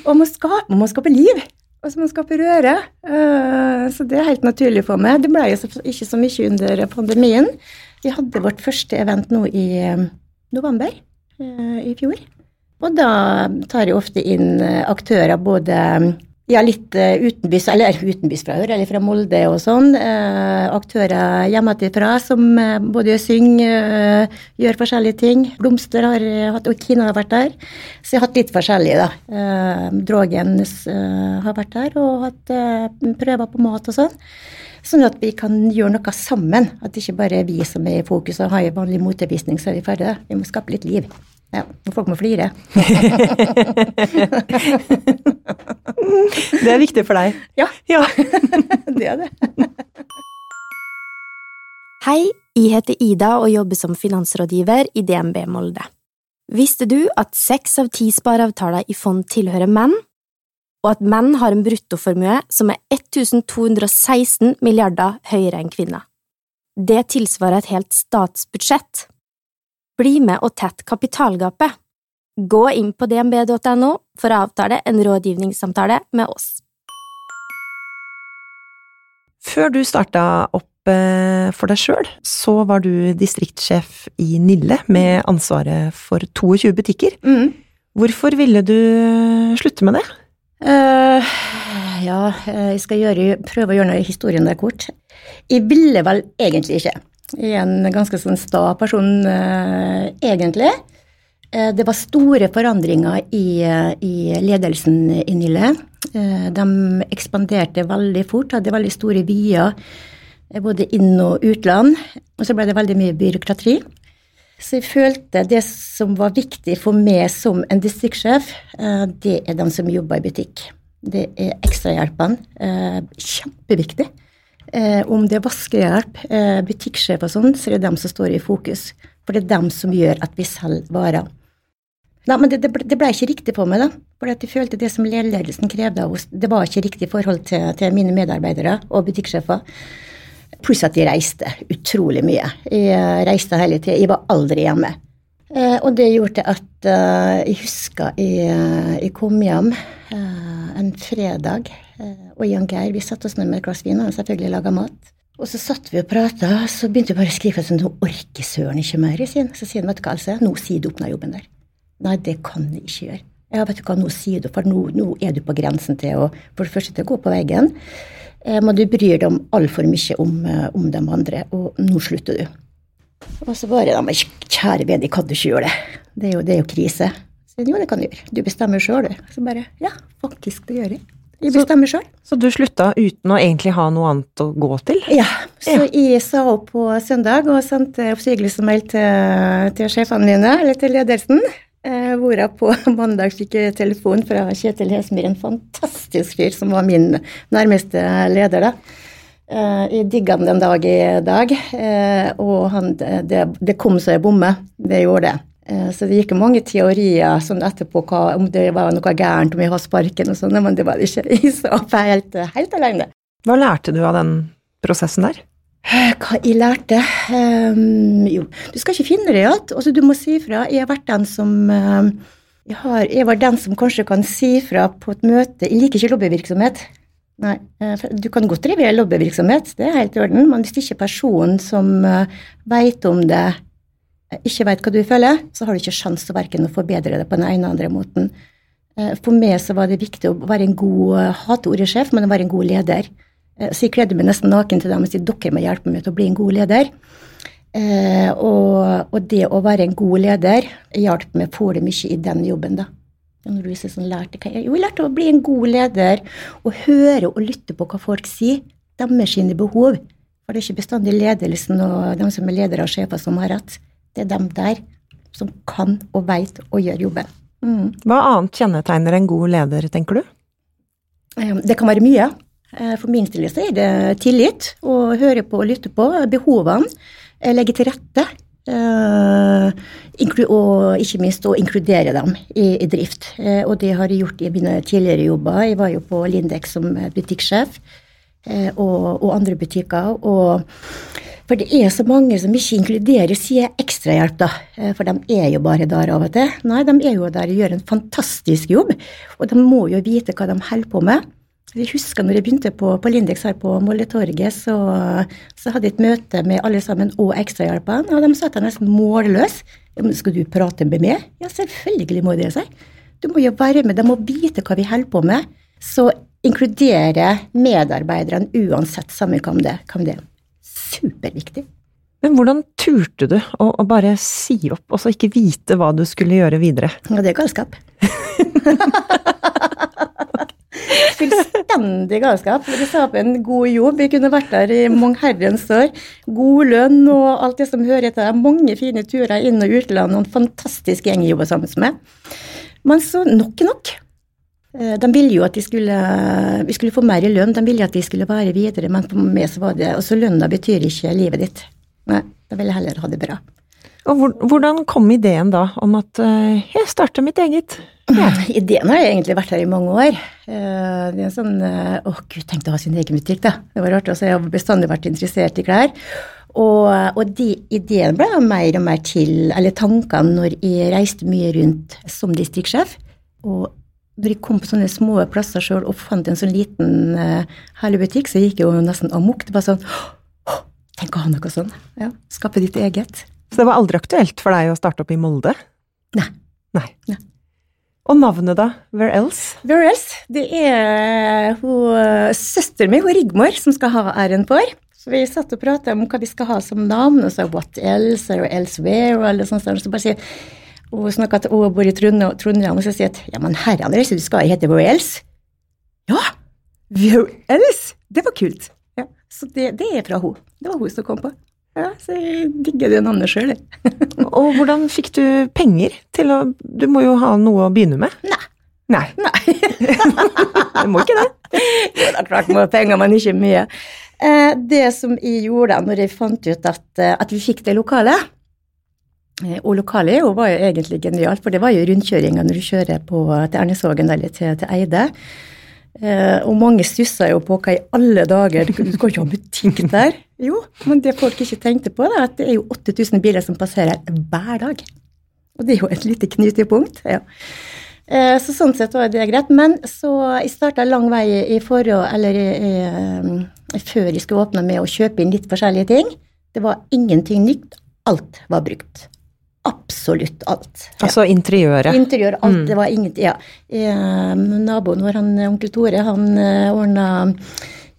[0.08, 1.38] og man skaper, man skaper liv.
[1.80, 2.76] Og så man skaper røre.
[3.08, 5.24] Uh, så det er helt naturlig for meg.
[5.24, 7.48] Det ble jo ikke så mye under pandemien.
[8.04, 10.06] Vi hadde vårt første event nå i um,
[10.56, 12.20] november uh, i fjor.
[12.80, 13.12] Og da
[13.72, 15.76] tar jeg ofte inn aktører både
[16.50, 19.92] ja, litt uh, utenbys, eller utenbys fra Ør, eller fra Molde og sånn.
[19.94, 25.46] Uh, aktører hjemmefra som uh, både synger, gjør forskjellige ting.
[25.62, 27.54] Blomster har hatt, og Kina har vært der.
[28.02, 29.10] Så jeg har hatt litt forskjellig, da.
[30.10, 30.58] Drogen
[31.46, 32.54] har vært der og hatt
[33.20, 34.14] prøver på mat og sånn.
[34.86, 36.72] Sånn at vi kan gjøre noe sammen.
[36.82, 39.60] At det ikke bare er vi som er i fokus og har en vanlig motevisning,
[39.62, 40.18] så er vi ferdige.
[40.30, 41.10] Vi må skape litt liv.
[41.50, 42.52] Ja, og folk må flire.
[46.64, 47.40] det er viktig for deg?
[47.58, 47.68] Ja.
[47.90, 48.04] ja.
[49.00, 49.30] det er det.
[52.06, 55.84] Hei, jeg heter Ida og jobber som finansrådgiver i DNB Molde.
[56.54, 59.94] Visste du at seks av ti spareavtaler i fond tilhører menn,
[60.86, 66.06] og at menn har en bruttoformue som er 1216 milliarder høyere enn kvinner?
[66.80, 69.10] Det tilsvarer et helt statsbudsjett.
[70.00, 71.76] Bli med og tett kapitalgapet.
[72.40, 76.62] Gå inn på dnb.no for å avtale en rådgivningssamtale med oss.
[79.44, 80.22] Før du starta
[80.56, 86.72] opp eh, for deg sjøl, så var du distriktssjef i Nille med ansvaret for 22
[86.80, 87.20] butikker.
[87.26, 87.52] Mm.
[88.00, 88.80] Hvorfor ville du
[89.60, 90.06] slutte med det?
[90.64, 91.24] Uh,
[92.04, 94.88] ja, jeg skal gjøre, prøve å gjøre historien der kort.
[95.52, 96.96] Jeg ville vel egentlig ikke.
[97.38, 100.72] En ganske sånn sta person, uh, egentlig.
[101.52, 105.76] Eh, Det var store forandringer i, eh, i ledelsen i Nille.
[106.14, 106.66] Eh, De
[107.12, 109.74] ekspanderte veldig fort, hadde veldig store vyer
[110.54, 111.96] eh, både inn- og utland.
[112.38, 113.82] Og så ble det veldig mye byråkrati.
[114.60, 119.54] Så jeg følte det som var viktig for meg som en distriktssjef, eh, det er
[119.56, 120.62] de som jobber i butikk.
[121.04, 122.38] Det er ekstrahjelpene.
[122.60, 124.08] eh, Kjempeviktig.
[124.74, 128.36] Eh, Om det er vaskehjelp, eh, butikksjef og sånn, så er det dem som står
[128.36, 128.94] i fokus.
[129.26, 131.28] For det er dem som gjør at vi selger varer.
[132.30, 133.90] Nei, men det, det, ble, det ble ikke riktig for meg, da.
[134.20, 137.70] For jeg følte det som ledelsen krevde av oss, det var ikke riktig forhold til,
[137.80, 139.64] til mine medarbeidere og butikksjefer.
[140.66, 142.46] Pluss at jeg reiste utrolig mye.
[142.70, 143.96] Jeg reiste hele tida.
[143.98, 144.92] Jeg var aldri hjemme.
[145.50, 150.92] Eh, og det gjorde at eh, jeg husker jeg, eh, jeg kom hjem eh, en
[151.00, 154.72] fredag, og Jan Geir vi satte oss ned med et glass vin og selvfølgelig laga
[154.72, 155.14] mat.
[155.40, 158.44] Og så satt vi og prata, så begynte vi bare å skrive sånn, nå orker
[158.44, 159.22] søren ikke mer.
[159.24, 159.48] sier.
[159.56, 161.46] Så sier han, vet du hva, altså, nå sier du opp den jobben der.
[162.04, 163.20] Nei, det kan jeg ikke gjøre.
[163.56, 166.26] Ja, vet du hva, nå sier du, for nå, nå er du på grensen til
[166.26, 167.72] å for det første til å gå på veggen,
[168.44, 172.04] eh, men du bryr deg om altfor mye om, eh, om de andre, og nå
[172.04, 172.60] slutter du.
[173.48, 176.04] Og så bare da, men kjære vene, kan du ikke gjøre det.
[176.20, 177.10] Det er jo, det er jo krise.
[177.48, 178.28] Så jo, det kan du gjøre.
[178.36, 179.32] Du bestemmer sjøl, du.
[179.32, 181.08] Så bare, ja, faktisk, det gjør jeg.
[181.40, 182.04] Jeg bestemmer sjøl.
[182.26, 185.00] Så du slutta uten å egentlig ha noe annet å gå til?
[185.16, 185.28] Ja,
[185.64, 190.96] så jeg sa opp på søndag og sendte oppsigelsesmail til, til sjefene mine, eller til
[190.98, 191.40] ledelsen.
[191.88, 196.84] Eh, hvorav på mandag fikk jeg telefon fra Kjetil Hesmyr, en fantastisk fyr som var
[196.88, 197.14] min
[197.56, 198.68] nærmeste leder.
[198.68, 198.74] da.
[199.50, 204.18] Eh, jeg digga han den dag i dag, eh, og han, det, det kom så
[204.18, 204.58] jeg bomme.
[204.76, 205.49] Det gjorde det.
[205.70, 209.62] Eh, Så det gikk mange teorier sånn etterpå hva, om det var noe gærent, om
[209.62, 211.28] jeg har sparken og sånn, men det var det ikke.
[211.44, 213.12] Jeg opp helt, helt alene.
[213.48, 214.34] Hva lærte du av den
[214.84, 215.44] prosessen der?
[215.90, 217.00] Hva jeg lærte?
[217.32, 219.72] Um, jo, du skal ikke finne det i alt.
[219.72, 220.66] Altså, du må si fra.
[220.70, 222.10] Jeg har vært den som ehm,
[222.68, 225.70] jeg, har, jeg var den som kanskje kan si fra på et møte.
[225.70, 226.84] Jeg liker ikke lobbyvirksomhet.
[227.40, 231.00] Nei, eh, Du kan godt drive lobbyvirksomhet, det er helt i orden, men hvis ikke
[231.06, 232.04] personen som
[232.68, 233.62] veit om det, eh,
[234.38, 237.28] ikke veit hva du føler, så har du ikke sjanse til verken å forbedre det
[237.30, 238.30] på den ene eller andre måten.
[238.98, 242.14] Eh, For meg så var det viktig å være en god uh, hater ordet sjef,
[242.14, 243.10] men å være en god leder.
[243.60, 246.06] Eh, Så jeg kledde meg nesten naken til dem og sa dere må hjelpe meg
[246.06, 246.94] til å bli en god leder.
[247.74, 252.22] Eh, og, og det å være en god leder hjalp meg får det mye i
[252.30, 252.88] den jobben, da.
[253.50, 256.24] Når du sånn lærte hva jeg, jo, jeg lærte å bli en god leder
[256.66, 258.62] og høre og lytte på hva folk sier,
[259.00, 259.96] deres sine behov.
[260.44, 263.54] For det er ikke bestandig ledelsen og de som er ledere og sjefer som har
[263.54, 263.78] rett.
[264.16, 264.82] Det er dem der
[265.36, 267.30] som kan og veit og gjør jobben.
[267.62, 267.88] Mm.
[268.08, 270.28] Hva annet kjennetegner en god leder, tenker du?
[271.38, 272.30] Eh, Det kan være mye.
[272.78, 276.88] Eh, For min del er det tillit, å høre på og lytte på behovene,
[277.42, 278.28] eh, legge til rette,
[280.50, 283.32] og ikke minst å inkludere dem i, i drift.
[283.66, 285.64] Og det har jeg gjort i mine tidligere jobber.
[285.64, 286.84] Jeg var jo på Lindex som
[287.16, 287.80] butikksjef,
[288.76, 290.20] og, og andre butikker.
[290.22, 290.62] og
[291.50, 294.50] for det er så mange som ikke inkluderer sier ekstrahjelp, da.
[294.78, 296.52] Eh, For de er jo bare der av og til.
[296.70, 298.94] Nei, de er jo der og gjør en fantastisk jobb.
[299.40, 301.26] Og de må jo vite hva de holder på med.
[301.74, 304.78] Jeg husker når jeg begynte på, på Lindex her på Molletorget, så,
[305.58, 308.90] så hadde jeg et møte med alle sammen og ekstrahjelpene, og de satt der nesten
[308.90, 309.60] målløs.
[309.98, 311.28] Ja, men skal du prate med meg?
[311.42, 312.70] Ja, selvfølgelig må det, seg.
[313.22, 315.50] Du må jo være med, de må vite hva vi holder på med.
[315.82, 316.12] Så
[316.46, 320.26] inkludere medarbeiderne uansett samme hvem hvem det er.
[320.90, 321.66] Superviktig.
[322.20, 326.04] Men hvordan turte du å, å bare si opp, og så ikke vite hva du
[326.08, 326.90] skulle gjøre videre?
[327.08, 327.78] Ja, det er galskap.
[331.20, 332.68] Fullstendig galskap.
[332.68, 333.98] Det sa på en god jobb.
[334.00, 335.90] vi kunne vært der i mange herrens år.
[336.28, 338.36] God lønn og alt det som hører etter.
[338.36, 342.00] Mange fine turer inn- og utland og en fantastisk gjeng jeg jobber sammen med.
[342.88, 343.96] Men så nok er nok.
[344.78, 346.00] Eh, De ville jo at de skulle,
[346.68, 349.18] vi skulle få mer i lønn, de ville at de skulle være videre, men for
[349.18, 351.64] meg så var det Altså, lønna betyr ikke livet ditt.
[352.10, 353.40] Nei, da vil jeg heller ha det bra.
[354.10, 357.76] Og hvor, hvordan kom ideen da om at uh, jeg starter mitt eget?
[358.50, 360.18] Ideen har jeg egentlig vært her i mange år.
[360.48, 363.58] Uh, Det er en sånn uh, Å, gud, tenk å ha sin egen butikk, da.
[363.76, 364.10] Det var rart.
[364.10, 365.92] Altså, jeg har bestandig vært interessert i klær.
[366.58, 371.52] Og, og de ideen ble mer og mer til, eller tankene, når jeg reiste mye
[371.60, 372.96] rundt som distriktssjef.
[373.46, 373.68] Og
[374.20, 377.48] når jeg kom på sånne små plasser sjøl og fant en sånn liten uh,
[377.82, 379.46] herlig butikk, så gikk jeg jo nesten amok.
[379.48, 380.62] Det var sånn oh,
[381.00, 381.72] Tenk å ha noe sånn.
[382.00, 383.24] Ja, Skape ditt eget.
[383.50, 385.56] Så det var aldri aktuelt for deg å starte opp i Molde?
[386.20, 386.28] Nei.
[386.76, 386.88] Nei.
[387.10, 387.18] Nei.
[388.10, 388.72] Og navnet da?
[388.92, 389.58] Where else?
[389.70, 390.18] Where else?
[390.34, 394.66] Det er hun, søsteren min, hun Rigmor, som skal ha æren for.
[395.00, 397.78] Så vi satt og pratet om hva vi skal ha som navn, og så what
[397.78, 399.78] else, or elsewhere, og alle sånne.
[399.80, 400.34] Så bare sier
[400.92, 404.08] hun snakka til hun bor i Trondheim, og så sier at ja, men herren, det
[404.10, 405.20] du skal hete Wales.
[406.10, 406.24] Ja,
[406.90, 407.84] Wales!
[408.10, 408.72] Det var kult.
[408.98, 410.38] Ja, så det, det er fra hun.
[410.58, 411.32] Det var hun som kom på.
[411.78, 413.62] Ja, så jeg digger det navnet sjøl, jeg.
[414.40, 415.24] Og hvordan fikk du
[415.56, 418.16] penger til å Du må jo ha noe å begynne med?
[418.26, 418.42] Nei.
[418.90, 419.06] Nei.
[419.26, 419.58] Nei.
[420.82, 421.28] Du må ikke det.
[421.94, 423.68] Jo, er klart må penger, men ikke mye.
[424.20, 427.78] Eh, det som jeg gjorde når jeg fant ut at, eh, at vi fikk det
[427.78, 428.26] lokalet
[429.64, 433.00] Og lokalet jo var jo egentlig genialt, for det var jo rundkjøringa når du kjører
[433.08, 433.22] på,
[433.52, 435.06] til Ernesvågen eller til, til Eide.
[436.00, 439.84] Eh, og mange stussa jo på hva i alle dager, du kan ikke ha butikk
[439.92, 440.16] der.
[440.40, 440.56] Jo,
[440.88, 443.98] men det folk ikke tenkte på, er at det er jo 8000 biler som passerer
[444.08, 444.84] hver dag.
[445.60, 447.02] Og det er jo et lite knutepunkt.
[447.04, 447.20] ja.
[448.08, 449.52] Eh, Så sånn sett var det greit.
[449.52, 451.26] Men så jeg starta lang vei
[451.58, 453.30] i forhold, eller eh,
[453.84, 456.08] før jeg skulle åpne med å kjøpe inn litt forskjellige ting.
[456.56, 457.76] Det var ingenting nytt.
[458.08, 459.10] Alt var brukt.
[459.70, 460.86] Absolutt alt.
[461.00, 461.08] Ja.
[461.08, 461.96] Altså interiøret.
[461.98, 462.64] Interiør, alt.
[462.70, 463.36] Det var ingenting Ja.
[463.70, 467.10] Eh, naboen vår, han, onkel Tore, han eh, ordna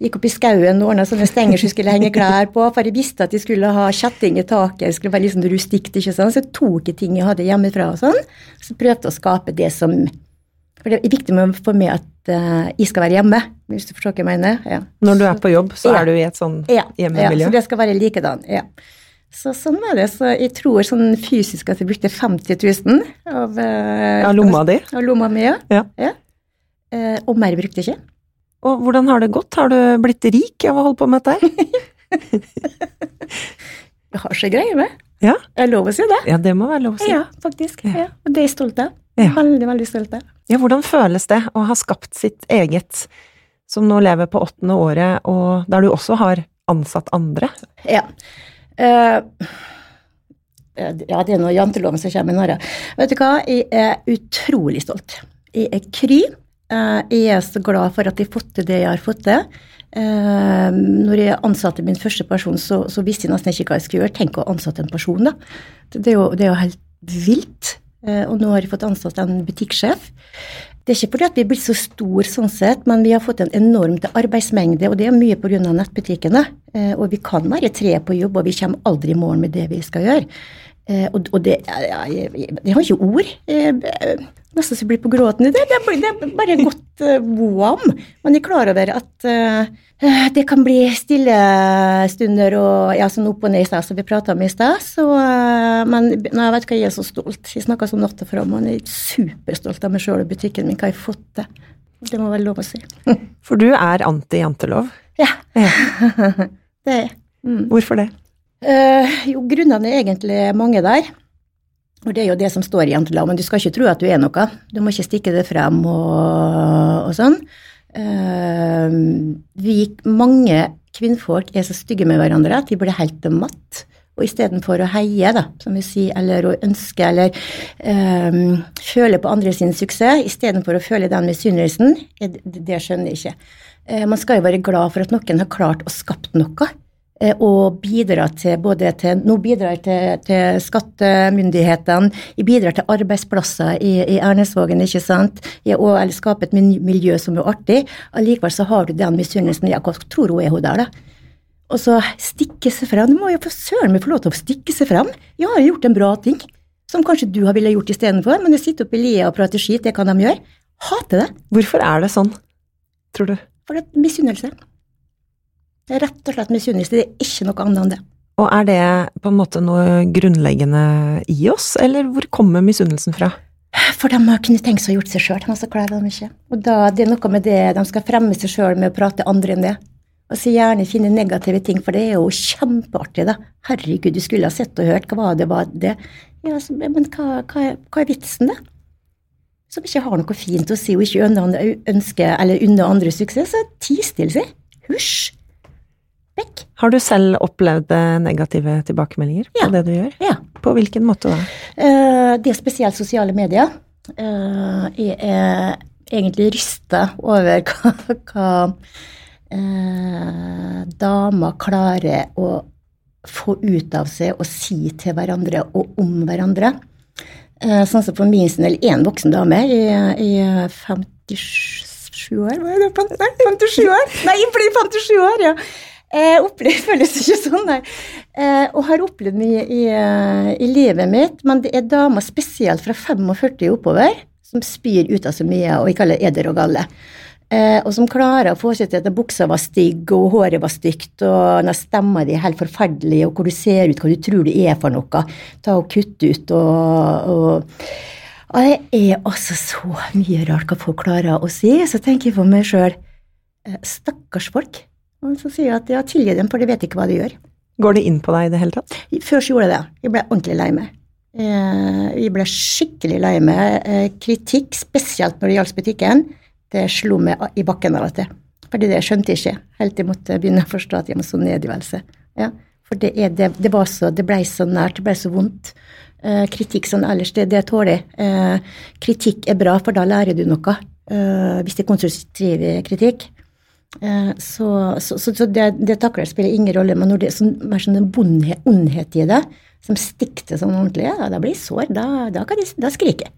[0.01, 2.95] Gikk opp i skauen og ordna sånne stenger som skulle henge klær på, for jeg
[2.95, 6.13] visste at de skulle ha kjetting i taket, det skulle være litt sånn rustikt, ikke
[6.15, 8.17] sant, så jeg tok jeg ting jeg hadde hjemmefra og sånn,
[8.65, 9.93] så prøvde jeg å skape det som
[10.81, 13.37] For det er viktig med- for meg at uh, jeg skal være hjemme,
[13.69, 14.57] hvis du forstår hva jeg mener.
[14.65, 14.79] Ja.
[15.05, 17.63] Når du er på jobb, så er du i et sånn Ja, ja, så det
[17.67, 18.41] skal være likedan.
[18.49, 18.63] Ja.
[19.31, 20.09] Så sånn var det.
[20.11, 22.99] Så jeg tror sånn fysisk at jeg brukte 50 000
[23.31, 24.77] av, eh, Av lomma di?
[24.91, 25.55] Av lomma mi, ja.
[25.71, 26.13] Ja.
[26.91, 28.01] Eh, og mer brukte jeg ikke.
[28.67, 29.55] Og hvordan har det gått?
[29.57, 31.49] Har du blitt rik av å holde på med dette?
[34.11, 34.91] Jeg har så greier med.
[35.23, 35.37] Ja.
[35.55, 36.17] Jeg lov å si det.
[36.27, 37.07] Ja, det må være lov å si.
[37.13, 37.85] Ja, faktisk.
[37.87, 38.09] Ja.
[38.25, 38.89] Og det er jeg stolt av.
[39.19, 39.29] Ja.
[39.37, 40.25] Veldig, veldig stolt av.
[40.51, 43.05] Ja, hvordan føles det å ha skapt sitt eget,
[43.71, 47.51] som nå lever på åttende året, og der du også har ansatt andre?
[47.87, 48.03] Ja.
[48.77, 49.49] Eh,
[50.81, 52.59] ja, det er noe janteloven som kommer i Norge.
[52.99, 55.19] Vet du hva, jeg er utrolig stolt.
[55.55, 56.21] Jeg er kry.
[56.71, 59.25] Eh, jeg er så glad for at jeg har fått til det jeg har fått
[59.27, 59.45] til.
[59.91, 63.87] Eh, når jeg ansatte min første person, så, så visste jeg nesten ikke hva jeg
[63.87, 64.17] skulle gjøre.
[64.21, 65.35] Tenk å ansette en person, da.
[65.91, 66.81] Det, er, jo, det er jo helt
[67.27, 67.75] vilt.
[68.07, 70.09] Eh, og nå har jeg fått ansatt en butikksjef.
[70.81, 73.21] Det er ikke fordi at vi er blitt så stor sånn sett, men vi har
[73.21, 75.59] fått en enormt arbeidsmengde, og det er mye pga.
[75.61, 76.41] nettbutikkene.
[76.73, 79.53] Eh, og vi kan være tre på jobb, og vi kommer aldri i mål med
[79.53, 80.25] det vi skal gjøre.
[80.89, 83.33] Eh, og, og det ja, jeg, jeg, jeg har ikke ord.
[83.47, 85.47] Eh, Nesten så jeg blir på gråten.
[85.47, 87.93] Det, det, er det er bare godt uh, voam.
[88.25, 89.69] Man er klar over at eh,
[90.03, 91.37] eh, det kan bli stille
[92.11, 94.83] stunder og ja, sånn opp og ned i sted, som vi prata om i sted.
[94.83, 97.53] Så, eh, men nei, jeg vet hva, jeg er så stolt.
[97.55, 100.75] Jeg snakker så natta fram, og jeg er superstolt av meg sjøl og butikken min,
[100.75, 101.47] hva jeg har fått til.
[102.11, 102.81] Det må være lov å si.
[103.45, 104.91] For du er anti-jantelov.
[105.21, 105.71] Ja, Ja.
[106.83, 107.15] det er jeg.
[107.47, 107.69] Mm.
[107.71, 108.11] Hvorfor det?
[108.61, 111.09] Eh, jo, grunnene er egentlig mange der.
[112.05, 114.01] Og det er jo det som står i janteloven, men du skal ikke tro at
[114.01, 114.47] du er noe.
[114.73, 117.37] Du må ikke stikke det frem og, og sånn.
[117.97, 118.97] Eh,
[119.61, 119.77] vi,
[120.09, 123.85] mange kvinnfolk er så stygge med hverandre at de blir helt matt.
[124.19, 127.31] Og istedenfor å heie, da, som vi sier, eller å ønske, eller
[127.79, 133.21] um, føle på andre sin suksess, istedenfor å føle den misunnelsen, det, det skjønner jeg
[133.21, 133.55] ikke.
[133.87, 136.69] Uh, man skal jo være glad for at noen har klart å skapt noe
[137.37, 143.93] og bidrar til både til Nå bidrar til, til skattemyndighetene, jeg bidrar til arbeidsplasser i,
[144.15, 147.83] i Ernesvågen, ikke sant, jeg, og eller skape et miljø som er artig.
[148.17, 149.69] Allikevel så har du den misunnelsen.
[149.69, 151.11] Ja, hva tror hun er hun der, da?
[151.71, 153.13] Og så stikke seg frem.
[153.13, 155.11] Du må jo for søren meg få lov til å stikke seg frem.
[155.39, 156.41] Jeg har jo gjort en bra ting,
[156.91, 159.61] som kanskje du har ville gjort istedenfor, men å sitte oppe i lia og prate
[159.61, 160.41] skit, det kan de gjøre.
[160.89, 161.29] Hater det.
[161.53, 162.33] Hvorfor er det sånn,
[163.15, 163.37] tror du?
[163.69, 164.51] For det er misunnelse.
[165.91, 166.91] Det er rett og slett misunnelse.
[166.95, 167.97] Det er ikke noe annet enn det.
[168.39, 168.83] Og er det
[169.19, 170.83] på en måte noe grunnleggende
[171.27, 173.27] i oss, eller hvor kommer misunnelsen fra?
[173.99, 176.29] For de har kunnet tenke seg å gjort seg sjøl, men så klarer de ikke.
[176.55, 179.25] Og da, det er noe med det, de skal fremme seg sjøl med å prate
[179.27, 179.73] andre enn det.
[180.31, 183.35] Og så gjerne finne negative ting, for det er jo kjempeartig, da.
[183.67, 185.97] Herregud, du skulle ha sett og hørt, hva var det, var det?
[186.47, 188.55] Ja, så, men hva, hva, hva er vitsen, da?
[189.75, 193.67] Som ikke har noe fint å si og ikke ønsker, eller unner andre suksess, så
[193.83, 194.55] ti stille seg.
[194.87, 195.35] Hysj!
[196.41, 196.65] Vekk.
[196.81, 199.69] Har du selv opplevd eh, negative tilbakemeldinger på Ja.
[199.77, 200.11] det du gjør?
[200.25, 200.35] Ja.
[200.61, 201.39] På hvilken måte da?
[201.77, 203.69] Eh, det er spesielt sosiale medier.
[204.17, 205.77] Eh, jeg er
[206.11, 207.93] egentlig rysta over hva,
[208.33, 208.49] hva
[211.01, 212.61] damer klarer å
[213.27, 216.73] få ut av seg og si til hverandre og om hverandre.
[217.61, 219.81] Sånn som for min del, én voksen dame i,
[220.23, 220.31] i
[220.71, 223.05] 57 år, hva er det?
[223.19, 224.07] Nei, 57 år!
[224.25, 225.53] Nei, jeg blir 57 år, ja.
[226.11, 227.79] Jeg opplever, føles ikke sånn, nei.
[228.35, 232.83] Eh, og har opplevd mye i, eh, i livet mitt, men det er damer spesielt
[232.83, 234.19] fra 45 oppover
[234.51, 236.85] som spyr ut av så mye, og jeg kaller det eder og galle.
[237.51, 240.71] Eh, og som klarer å få seg til at buksa var stygg, og håret var
[240.71, 244.19] stygt, og når stemma di er helt forferdelig, og hvor du ser ut, hva du
[244.23, 245.23] tror du er for noe.
[245.63, 247.77] Ta og kutte ut og, og
[248.51, 251.71] og det er altså så mye rart hva folk klarer å si.
[251.87, 252.97] Så tenker jeg for meg sjøl
[253.87, 254.81] stakkars folk.
[255.21, 257.35] Og så sier jeg at jeg tilgir dem, for de vet ikke hva de gjør.
[257.81, 258.95] Går det inn på deg i det hele tatt?
[259.25, 259.81] Før så gjorde jeg det.
[260.05, 260.89] Jeg ble ordentlig lei meg.
[261.31, 263.81] Eh, Jeg ble skikkelig lei meg.
[263.85, 266.23] Eh, Kritikk, spesielt når det gjaldt butikken,
[266.71, 268.29] det slo meg i bakken av og til.
[268.71, 271.25] Fordi det skjønte jeg ikke, helt til jeg måtte begynne å forstå at jeg må
[271.27, 272.01] stå nedgivelse.
[272.39, 272.51] Ja,
[272.87, 275.73] for det, er, det, det, var så, det ble så nært, det ble så vondt.
[276.23, 278.61] Eh, kritikk sånn ellers, det, det tåler jeg.
[279.03, 280.77] Kritikk er bra, for da lærer du noe.
[281.11, 283.25] Hvis det er konstruktiv kritikk.
[283.99, 284.69] Eh, så,
[285.03, 288.09] så, så, det, det takler spiller ingen rolle, men når det er sånn, sånn en
[288.13, 289.41] bondhet, ondhet i det,
[289.83, 291.91] som stikker sånn ordentlig, ja, da blir jeg sår.
[291.91, 293.37] Da, da, kan de, da skriker jeg.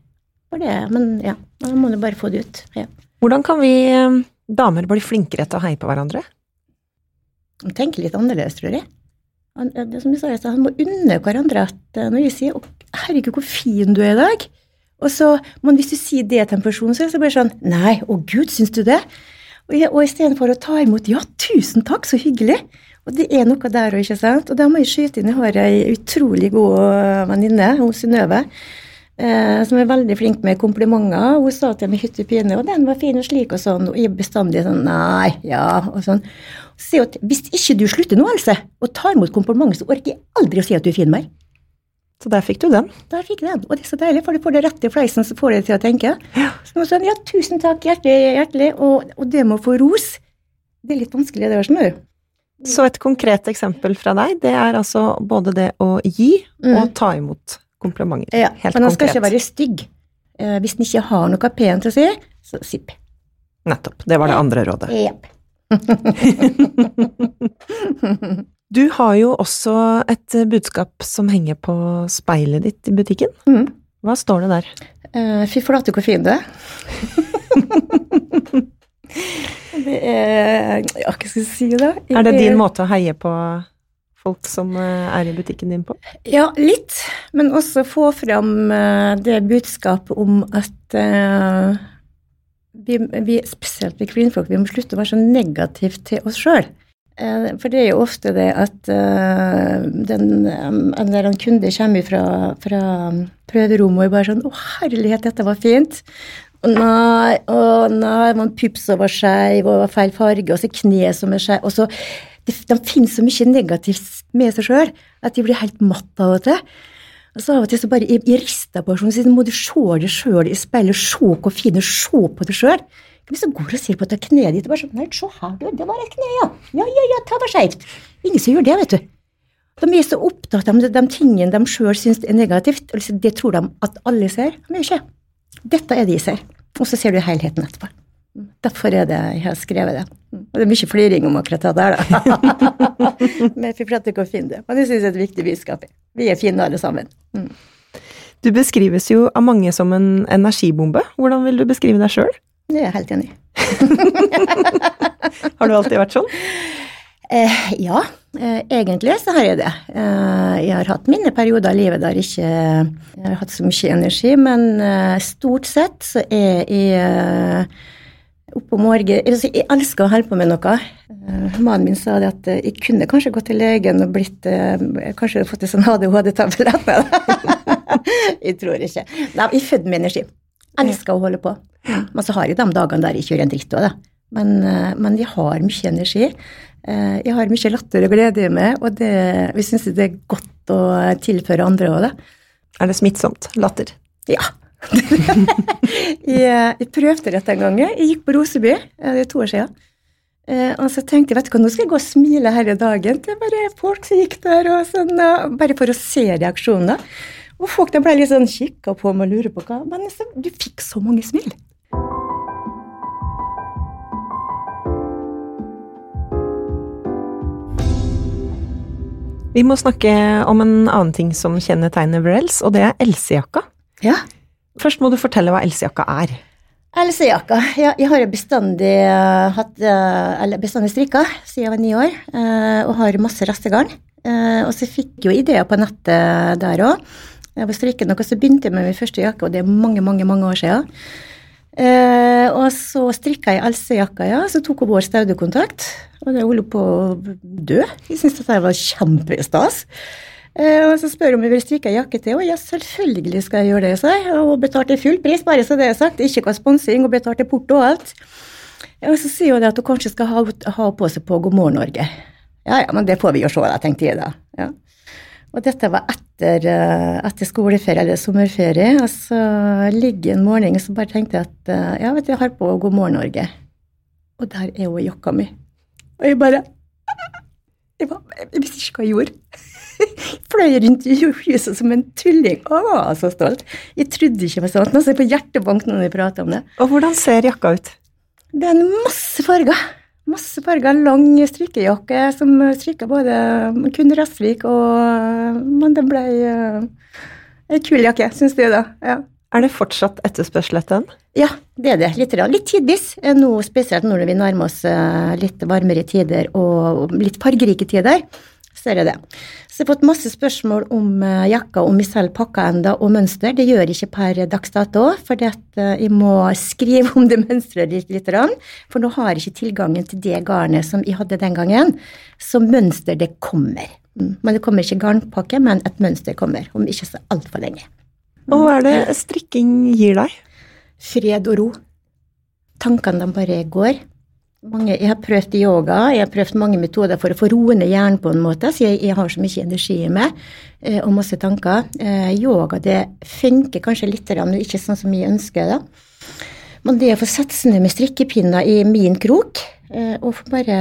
[0.93, 2.61] Men ja, da må du bare få det ut.
[2.77, 2.85] Ja.
[3.23, 4.19] Hvordan kan vi eh,
[4.51, 6.21] damer bli flinkere til å heie på hverandre?
[7.73, 8.85] Tenke litt annerledes, tror jeg.
[9.53, 12.61] Det som jeg sa, stad, han må unne hverandre at eh, når vi sier «Å,
[13.03, 14.45] 'herregud, hvor fin du er i dag',
[15.03, 15.33] og så,
[15.65, 18.19] men hvis du sier det til en person, så er det bare sånn 'nei, å
[18.21, 19.01] gud, syns du det'?
[19.71, 22.65] Og, jeg, og istedenfor å ta imot 'ja, tusen takk, så hyggelig',
[23.07, 24.49] og det er noe der òg, ikke sant?
[24.51, 28.45] Og da må jeg skyte inn, jeg har ei utrolig god øh, venninne, hun Synnøve.
[29.13, 31.35] Eh, som er veldig flink med komplimenter.
[31.37, 33.99] Hun sa til meg hytte pine, og den var fin og slik og sånn, og
[33.99, 36.23] jeg bestandig sånn nei, ja, og sånn.
[36.81, 40.63] Så hvis ikke du slutter nå, Else, og tar imot komplimenter, så orker jeg aldri
[40.63, 41.27] å si at du er fin mer.
[42.23, 42.85] Så der fikk du den.
[43.11, 45.25] Der fikk den, og det er så deilig, for du får det rett i fleisen,
[45.27, 46.13] så får det til å tenke.
[46.39, 46.53] Ja.
[46.63, 50.05] Så hun sånn, ja, tusen takk, hjertelig, hjertelig, og, og det med å få ros,
[50.87, 51.97] det er litt vanskelig, det, skjønner du.
[52.71, 56.31] Så et konkret eksempel fra deg, det er altså både det å gi
[56.63, 56.77] Mm.
[56.79, 58.31] og ta imot komplimenter.
[58.39, 59.83] Ja, Helt men han skal ikke være stygg.
[60.39, 62.05] Eh, hvis han ikke har noe pent å si,
[62.39, 62.87] så sipp.
[63.67, 64.07] Nettopp.
[64.07, 64.87] Det var det andre rådet.
[64.95, 65.27] Jepp.
[68.73, 69.75] Du har jo også
[70.09, 71.75] et eh, budskap som henger på
[72.09, 73.33] speilet ditt i butikken.
[73.45, 73.67] Mm.
[74.03, 74.71] Hva står det der?
[75.13, 76.41] Uh, fy flate, hvor fin du er.
[79.85, 81.93] det er Ja, hva skal jeg si, da?
[82.09, 83.31] Jeg Er det din måte å heie på
[84.23, 85.97] folk som eh, er i butikken din på?
[86.29, 86.95] Ja, litt.
[87.35, 91.75] Men også få fram eh, det budskapet om at uh,
[92.73, 96.65] vi, vi, spesielt vi kvinnfolk, vi må slutte å være så negative til oss sjøl.
[97.13, 102.23] For det er jo ofte det at eh, den, en eller annen kunde kommer fra,
[102.63, 102.79] fra
[103.51, 106.01] prøverommet og bare sånn 'Å, herlighet, dette var fint'.
[106.63, 111.35] Og nei, å nei, man pups over skeiv og feil farge, og så kneet som
[111.35, 111.61] er skeiv.
[111.67, 111.89] Og så
[112.47, 116.37] de, de finner så mye negativt med seg sjøl at de blir helt matt av
[116.37, 116.59] og til.
[117.33, 119.51] Og så av og til så bare jeg, jeg rister på personen, så må du
[119.53, 122.83] se deg sjøl i speilet, se hvor fin du er, se på deg sjøl.
[123.31, 125.55] Hvis du går og ser på det kneet ditt og bare sånn Nei, se her,
[125.59, 126.47] du, det var et kne, ja.
[126.81, 127.85] Ja, ja, ja, ta det skeivt.
[128.27, 129.09] Ingen som gjør det, vet du.
[129.83, 133.23] De er så opptatt av de, de tingene de sjøl syns er negativt, og liksom,
[133.23, 134.59] det tror de at alle ser.
[134.67, 135.01] De gjør ikke.
[135.63, 136.43] Dette er det de ser.
[136.79, 137.89] Og så ser du helheten etterpå.
[138.65, 140.05] Derfor er det jeg har skrevet det.
[140.33, 142.77] Og det er mye fliring om akkurat det der, da.
[143.59, 144.63] Men vi prater ikke å finne det.
[144.65, 145.85] Og det syns jeg er et viktig budskap.
[146.17, 147.11] Vi er fine alle sammen.
[147.37, 147.51] Mm.
[148.43, 151.03] Du beskrives jo av mange som en energibombe.
[151.21, 152.33] Hvordan vil du beskrive deg sjøl?
[152.73, 153.33] Det er jeg helt enig i.
[155.59, 156.29] Har du alltid vært sånn?
[157.33, 158.03] Eh, ja,
[158.39, 159.71] eh, egentlig så har jeg det.
[159.95, 163.93] Eh, jeg har hatt mine perioder av livet der ikke jeg har hatt så mye
[163.95, 167.63] energi, men eh, stort sett så er jeg eh,
[168.53, 170.75] oppe om morgenen altså, Jeg elsker å holde på med noe.
[171.09, 174.43] Eh, mannen min sa det at jeg kunne kanskje gått til legen og blitt
[175.17, 176.85] Kanskje fått en sånn ADHD-tablett.
[178.47, 179.03] jeg tror ikke.
[179.09, 180.21] Nei, jeg er født med energi.
[180.83, 181.51] Elsker å holde på.
[181.87, 183.91] Men så har jeg de dagene der jeg kjører en dritt òg, da.
[184.33, 186.29] Men, eh, men jeg har mye energi.
[186.83, 189.11] Eh, Jeg har mye latter og glede i meg, og det,
[189.55, 190.79] vi syns det er godt å
[191.21, 192.11] tilføre andre òg, da.
[192.81, 193.51] Er det smittsomt?
[193.55, 193.93] Latter?
[194.27, 194.41] Ja.
[196.27, 197.79] jeg, jeg prøvde dette en gang.
[197.83, 199.75] Jeg gikk på Roseby, eh, det er to år siden.
[200.51, 202.75] Eh, og så tenkte jeg vet du hva, nå skal jeg gå og smile hele
[202.79, 203.21] dagen.
[203.23, 206.97] Det er bare folk som gikk der, og sånn, og bare for å se reaksjonene.
[207.63, 210.25] Og folk de ble litt sånn kikka på meg og lurer på hva Men så,
[210.35, 211.47] du fikk så mange smil.
[219.53, 220.11] Vi må snakke
[220.49, 223.61] om en annen ting som kjennetegner Vrels, og det er Elsejakka.
[224.01, 224.15] Ja.
[224.81, 226.33] Først må du fortelle hva Elsejakka er.
[227.03, 227.59] Elsejakka.
[227.77, 232.17] Ja, jeg har bestandig eh, hatt eh, Eller bestandig strikka siden jeg var ni år,
[232.33, 233.93] eh, og har masse restegarn.
[234.25, 237.05] Eh, og så fikk jeg jo ideer på nettet der òg.
[237.53, 240.01] Jeg var strikke noe, så begynte jeg med min første jakke, og det er mange,
[240.01, 240.89] mange mange år siden.
[241.73, 244.43] Eh, og så strikka jeg Else-jakka, ja.
[244.51, 245.87] Så tok hun vår staudekontakt.
[246.23, 247.07] Og det holdt på å
[247.41, 247.81] dø.
[248.09, 249.83] Jeg syntes dette var kjempestas.
[250.53, 253.41] Eh, og så spør hun om jeg vil strikke ei jakke til, og ja, selvfølgelig
[253.41, 254.27] skal jeg gjøre det, sa jeg.
[254.37, 256.21] Og hun betalte full pris, bare så det er sagt.
[256.21, 258.13] Ikke hva sponsing, og betalte porto og alt.
[259.03, 260.45] Og så sier hun det at hun kanskje skal ha,
[260.77, 262.05] ha på seg på God morgen Norge.
[262.63, 264.29] Ja, ja, men det får vi jo se, da, tenkte jeg da.
[264.59, 264.69] Ja.
[265.53, 268.95] Og dette var etter, eh, etter skoleferie eller sommerferie.
[269.01, 269.39] Og så
[269.95, 272.41] ligger jeg en morgen og så bare tenkte jeg at eh, ja, vet du, jeg
[272.41, 273.47] har på God morgen Norge.
[274.41, 275.47] Og der er jo jakka mi.
[276.19, 276.63] Og jeg bare
[278.01, 279.61] Jeg, bare, jeg visste ikke hva jeg gjorde.
[280.51, 282.63] Fløy rundt i huset som en tulling.
[282.67, 283.61] Å, så stolt.
[283.95, 285.03] Jeg trodde ikke det var sånn.
[285.05, 286.63] ser jeg på hjertebank når vi prater om det.
[286.83, 287.91] Og hvordan ser jakka ut?
[288.51, 289.85] Det er en masse farger.
[290.29, 290.95] Masse farger.
[291.03, 293.35] Lang strikkejakke som strikka både
[293.95, 296.23] kun Rastvik og Men det ble
[297.73, 298.85] ei kul jakke, syns du da?
[299.03, 299.21] Ja.
[299.53, 301.19] Er det fortsatt etterspørsel etter den?
[301.37, 302.09] Ja, det er det.
[302.17, 303.11] Litt, litt tidvis.
[303.37, 308.23] Nå spesielt når vi nærmer oss eh, litt varmere tider og litt fargerike tider.
[308.83, 309.15] Så jeg det.
[309.71, 313.13] Så jeg har fått masse spørsmål om uh, jakka, om vi selger pakker enda, og
[313.15, 313.53] mønster.
[313.55, 317.95] Det gjør jeg ikke per dags dato, for uh, jeg må skrive om det mønsteret
[317.95, 318.27] litt, litt.
[318.91, 321.95] For nå har jeg ikke tilgangen til det garnet som jeg hadde den gangen.
[322.35, 323.87] Så mønster, det kommer.
[324.19, 324.35] Mm.
[324.43, 326.67] Men det kommer ikke garnpakke, men et mønster kommer.
[326.75, 327.87] Om ikke så altfor lenge.
[328.51, 330.39] Og hva er det strikking gir deg?
[330.99, 331.69] Fred og ro.
[332.83, 334.03] Tankene de bare går.
[334.63, 337.89] Mange, jeg har prøvd yoga, jeg har prøvd mange metoder for å få roe ned
[337.91, 340.37] hjernen på en måte, så jeg, jeg har så mye energi i meg
[340.79, 341.89] eh, og masse tanker.
[341.99, 345.79] Eh, yoga det funker kanskje litt, men ikke sånn som jeg ønsker det.
[346.87, 349.59] Men det å få sette seg ned med strikkepinner i min krok
[349.91, 350.77] eh, og få bare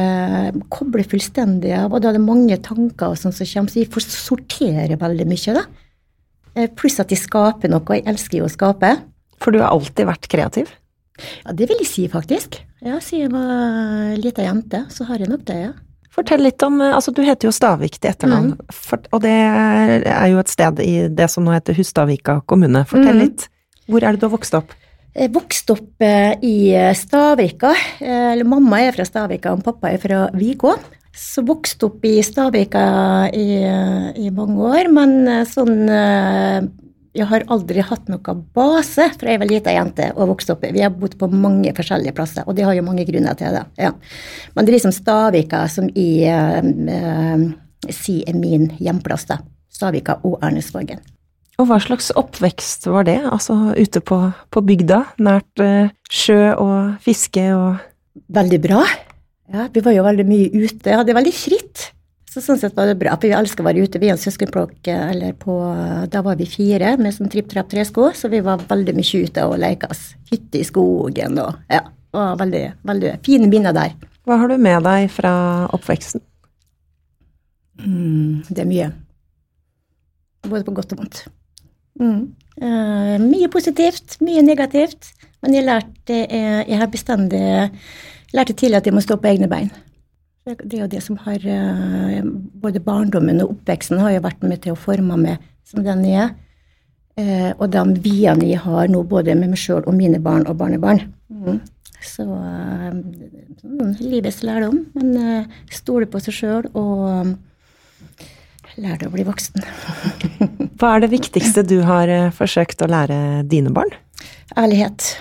[0.70, 3.90] koble fullstendig av, og da er det mange tanker og sånn som kommer, så jeg
[3.90, 5.66] får sortere veldig mye, da.
[6.78, 8.94] Pluss at de skaper noe, og jeg elsker jo å skape.
[9.42, 10.70] For du har alltid vært kreativ?
[11.20, 12.60] Ja, det vil jeg si, faktisk.
[12.82, 15.72] Ja, Siden jeg var lita jente, så har jeg nok det, ja.
[16.12, 19.06] Fortell litt om Altså, du heter jo Stavik til etternavn, mm.
[19.16, 22.84] og det er jo et sted i det som nå heter Hustadvika kommune.
[22.88, 23.22] Fortell mm.
[23.22, 23.46] litt.
[23.88, 24.74] Hvor er det du har vokst opp?
[25.12, 26.56] Jeg vokste opp eh, i
[26.96, 27.72] Stavika.
[28.00, 30.74] Eller mamma er fra Stavika, og pappa er fra Vigå.
[31.16, 32.84] Så vokste opp i Stavika
[33.36, 33.48] i,
[34.20, 35.74] i mange år, men eh, sånn
[37.12, 40.64] jeg har aldri hatt noen base fra jeg var lita jente og vokste opp.
[40.72, 43.64] Vi har bodd på mange forskjellige plasser, og det har jo mange grunner til det.
[43.80, 43.92] Ja.
[44.54, 47.44] Men det er liksom Stavika som i eh,
[47.92, 49.42] sier er min hjemplass, da.
[49.72, 51.02] Stavika og Ernesvågen.
[51.60, 53.18] Og hva slags oppvekst var det?
[53.28, 58.82] Altså ute på, på bygda, nært eh, sjø og fiske og Veldig bra.
[59.52, 60.90] Ja, vi var jo veldig mye ute.
[60.90, 61.84] Jeg hadde veldig fritt.
[62.32, 63.12] Så sånn sett var det bra.
[63.18, 64.00] For vi alle å være ute.
[64.00, 65.54] Vi er en søskenflokk, eller på
[66.12, 69.90] Da var vi fire med sånn tripp-trapp-tresko, så vi var veldig mye ute og leka
[69.92, 70.14] oss.
[70.30, 71.84] Hytte i skogen og Ja.
[72.12, 73.94] Og veldig, veldig fine minner der.
[74.28, 75.32] Hva har du med deg fra
[75.72, 76.20] oppveksten?
[77.80, 78.88] Mm, det er mye.
[80.44, 81.22] Både på godt og vondt.
[82.00, 82.34] Mm.
[82.60, 85.12] Uh, mye positivt, mye negativt.
[85.42, 87.42] Men jeg lærte uh, jeg har bestandig
[88.36, 89.72] lærte tidlig at jeg må stå på egne bein.
[90.42, 92.22] Det er jo det som har eh,
[92.62, 96.24] Både barndommen og oppveksten har jo vært med til å forme meg som den jeg
[96.24, 96.32] er.
[97.20, 100.58] Eh, og de viene jeg har nå, både med meg sjøl og mine barn og
[100.58, 101.04] barnebarn.
[101.30, 101.60] Mm.
[102.02, 104.80] Så sånn, livets lærdom.
[104.96, 107.36] Men stole på seg sjøl og
[108.82, 109.62] lære å bli voksen.
[110.80, 113.94] Hva er det viktigste du har forsøkt å lære dine barn?
[114.58, 115.12] Ærlighet.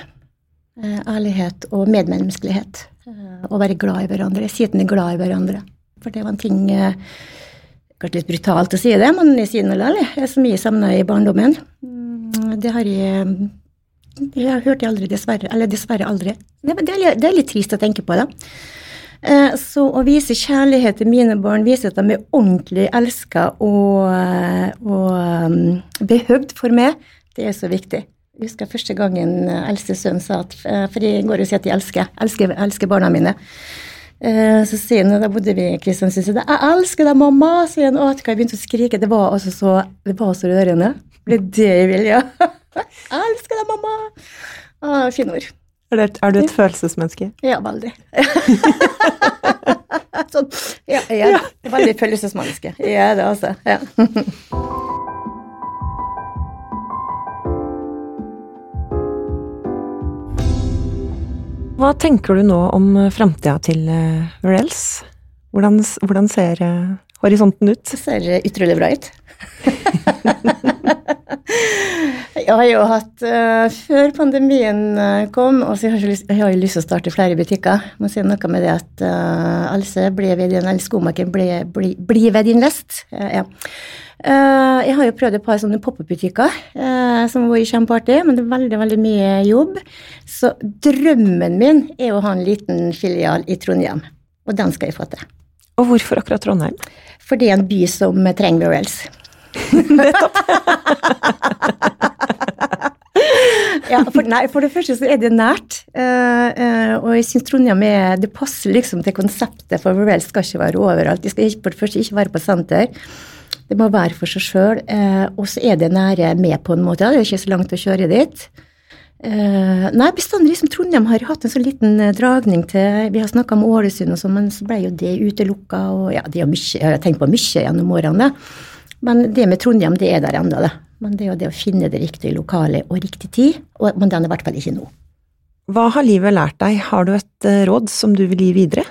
[0.82, 2.88] Ærlighet og medmenneskelighet.
[3.10, 4.50] Eh, å være glad i hverandre.
[4.52, 5.64] Si at en er glad i hverandre.
[6.02, 6.98] For det var en ting eh,
[8.02, 10.30] Kanskje litt brutalt å si det, men jeg sier noe likevel.
[10.30, 11.54] Så mye savna i barndommen.
[11.86, 13.50] Mm, det har jeg
[14.34, 15.50] Jeg har hørt jeg aldri, dessverre.
[15.54, 16.34] Eller dessverre aldri.
[16.66, 18.26] Det, er, det er litt trist å tenke på, da.
[19.22, 24.10] Eh, så å vise kjærlighet til mine barn, vise at de er ordentlig elska og,
[24.82, 26.98] og behøvd for meg,
[27.38, 28.02] det er så viktig.
[28.42, 31.60] Jeg husker første gangen eh, eldste sønn sa at eh, For jeg går og sier
[31.62, 33.36] at jeg elsker, elsker, elsker barna mine.
[34.18, 37.92] Eh, så sier han, da bodde vi i Kristiansund, så 'Jeg elsker deg, mamma!' sier
[37.92, 38.00] han.
[38.02, 38.98] Og jeg begynte å skrike.
[38.98, 39.76] Det var altså så,
[40.10, 40.96] det var så rørende.
[41.30, 42.22] Det er det jeg vil, ja.
[43.12, 44.10] 'Jeg elsker deg, mamma!'
[44.82, 45.46] Ah, Fine ord.
[45.92, 47.30] Er, det, er, du et følelsesmenneske?
[47.46, 47.94] Ja, veldig.
[50.34, 50.50] sånn,
[50.90, 52.74] ja, jeg er veldig følelsesmenneske.
[52.80, 53.54] Jeg er det, altså.
[53.70, 53.78] Ja.
[61.82, 63.88] Hva tenker du nå om framtida til
[64.44, 64.82] Varels?
[65.50, 66.60] Hvordan, hvordan, ser
[67.24, 67.82] horisonten ut?
[67.90, 69.08] Det ser utrolig bra ut.
[72.42, 74.80] jeg har jo hatt uh, Før pandemien
[75.36, 77.78] kom, og så har jeg, lyst, jeg har jo lyst til å starte flere butikker.
[78.02, 81.94] Må si noe med det at uh, Else ble ved din, eller skomaker ble, ble,
[81.98, 83.04] ble ved din lest.
[83.14, 83.46] Uh, ja.
[84.22, 86.50] Jeg har jo prøvd et par sånne pop-up-butikker
[87.34, 89.80] som var kjempeartig, men det er veldig veldig mye jobb.
[90.30, 94.06] Så drømmen min er å ha en liten filial i Trondheim,
[94.46, 95.26] og den skal jeg få til.
[95.82, 96.78] Og hvorfor akkurat Trondheim?
[97.18, 99.00] For det er en by som trenger Burrells.
[100.02, 100.38] Nettopp.
[103.92, 107.84] ja, for, nei, for det første så er det nært, uh, og jeg syns Trondheim
[107.88, 111.24] er, det passer liksom til konseptet, for Burrells skal ikke være overalt.
[111.24, 113.06] De skal ikke, for det første ikke være på senter.
[113.72, 114.84] Det må være for seg sjøl.
[114.88, 117.08] Uh, og så er det nære med, på en måte.
[117.08, 118.50] Det er ikke så langt å kjøre dit.
[119.22, 123.30] Eh, nei, bestandig liksom Trondheim har hatt en så liten eh, dragning til Vi har
[123.30, 125.82] snakka om Ålesund og sånn, men så ble jo det utelukka.
[125.94, 128.32] Og ja, det er mye, jeg har tenkt på mye gjennom årene.
[129.02, 130.72] Men det med Trondheim, det er der ennå, det.
[131.02, 133.62] Men det er jo det å finne det riktige lokalet og riktig tid.
[133.82, 134.88] Og, men den er i hvert fall ikke nå.
[135.72, 136.78] Hva har livet lært deg?
[136.92, 138.86] Har du et råd som du vil gi videre?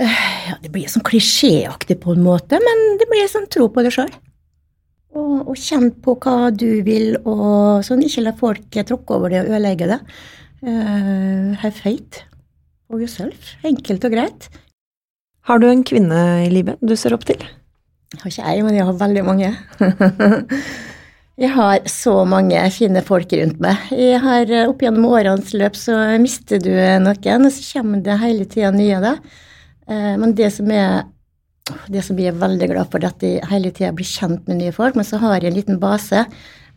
[0.00, 3.92] ja, Det blir sånn klisjéaktig på en måte, men det blir sånn tro på det
[3.94, 4.10] sjøl.
[5.10, 9.42] Og, og kjenn på hva du vil, og sånn ikke la folk tråkke over det
[9.42, 10.00] og ødelegge det.
[10.60, 12.22] Uh, have faith
[12.86, 13.54] for yourself.
[13.66, 14.50] Enkelt og greit.
[15.48, 17.40] Har du en kvinne i livet du ser opp til?
[18.10, 19.50] Jeg har ikke ei, men jeg har veldig mange.
[21.44, 23.84] jeg har så mange fine folk rundt meg.
[23.94, 28.48] Jeg har Opp gjennom årenes løp så mister du noen, og så kommer det hele
[28.50, 28.98] tida nye.
[29.04, 29.14] da.
[29.86, 31.04] Eh, men det som er
[31.90, 34.58] det som jeg er veldig glad for, er at jeg hele tida blir kjent med
[34.58, 34.98] nye folk.
[34.98, 36.24] Men så har jeg en liten base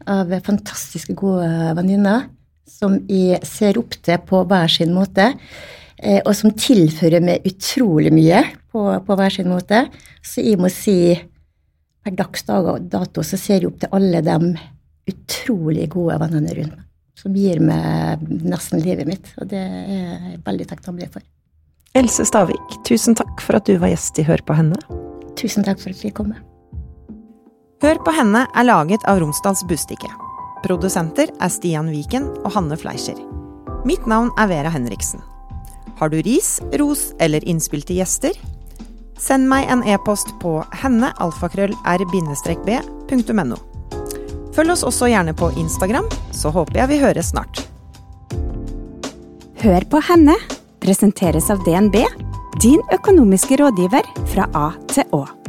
[0.09, 2.27] av fantastiske, gode venninner
[2.69, 5.31] som jeg ser opp til på hver sin måte.
[6.03, 8.41] Eh, og som tilfører meg utrolig mye
[8.73, 9.85] på, på hver sin måte.
[10.23, 11.15] Så jeg må si
[12.03, 14.37] per dags dato så ser jeg opp til alle de
[15.13, 16.89] utrolig gode vennene rundt meg.
[17.23, 19.29] Som gir meg nesten livet mitt.
[19.39, 21.23] Og det er jeg veldig takknemlig for.
[21.95, 24.79] Else Stavik, tusen takk for at du var gjest i Hør på henne.
[25.39, 26.33] Tusen takk for at vi kom.
[27.83, 30.09] Hør på henne er laget av Romsdals Bustikke.
[30.65, 33.19] Produsenter er Stian Viken og Hanne Fleischer.
[33.87, 35.21] Mitt navn er Vera Henriksen.
[36.03, 38.31] Har du ris, ros eller innspill til gjester?
[39.23, 43.57] Send meg en e-post på hennealfakrøll-r-b.no.
[44.51, 46.03] Følg oss også gjerne på Instagram,
[46.35, 47.55] så håper jeg vi høres snart.
[49.63, 50.35] Hør på henne
[50.83, 51.95] presenteres av DNB,
[52.59, 55.42] din økonomiske rådgiver fra A til Å.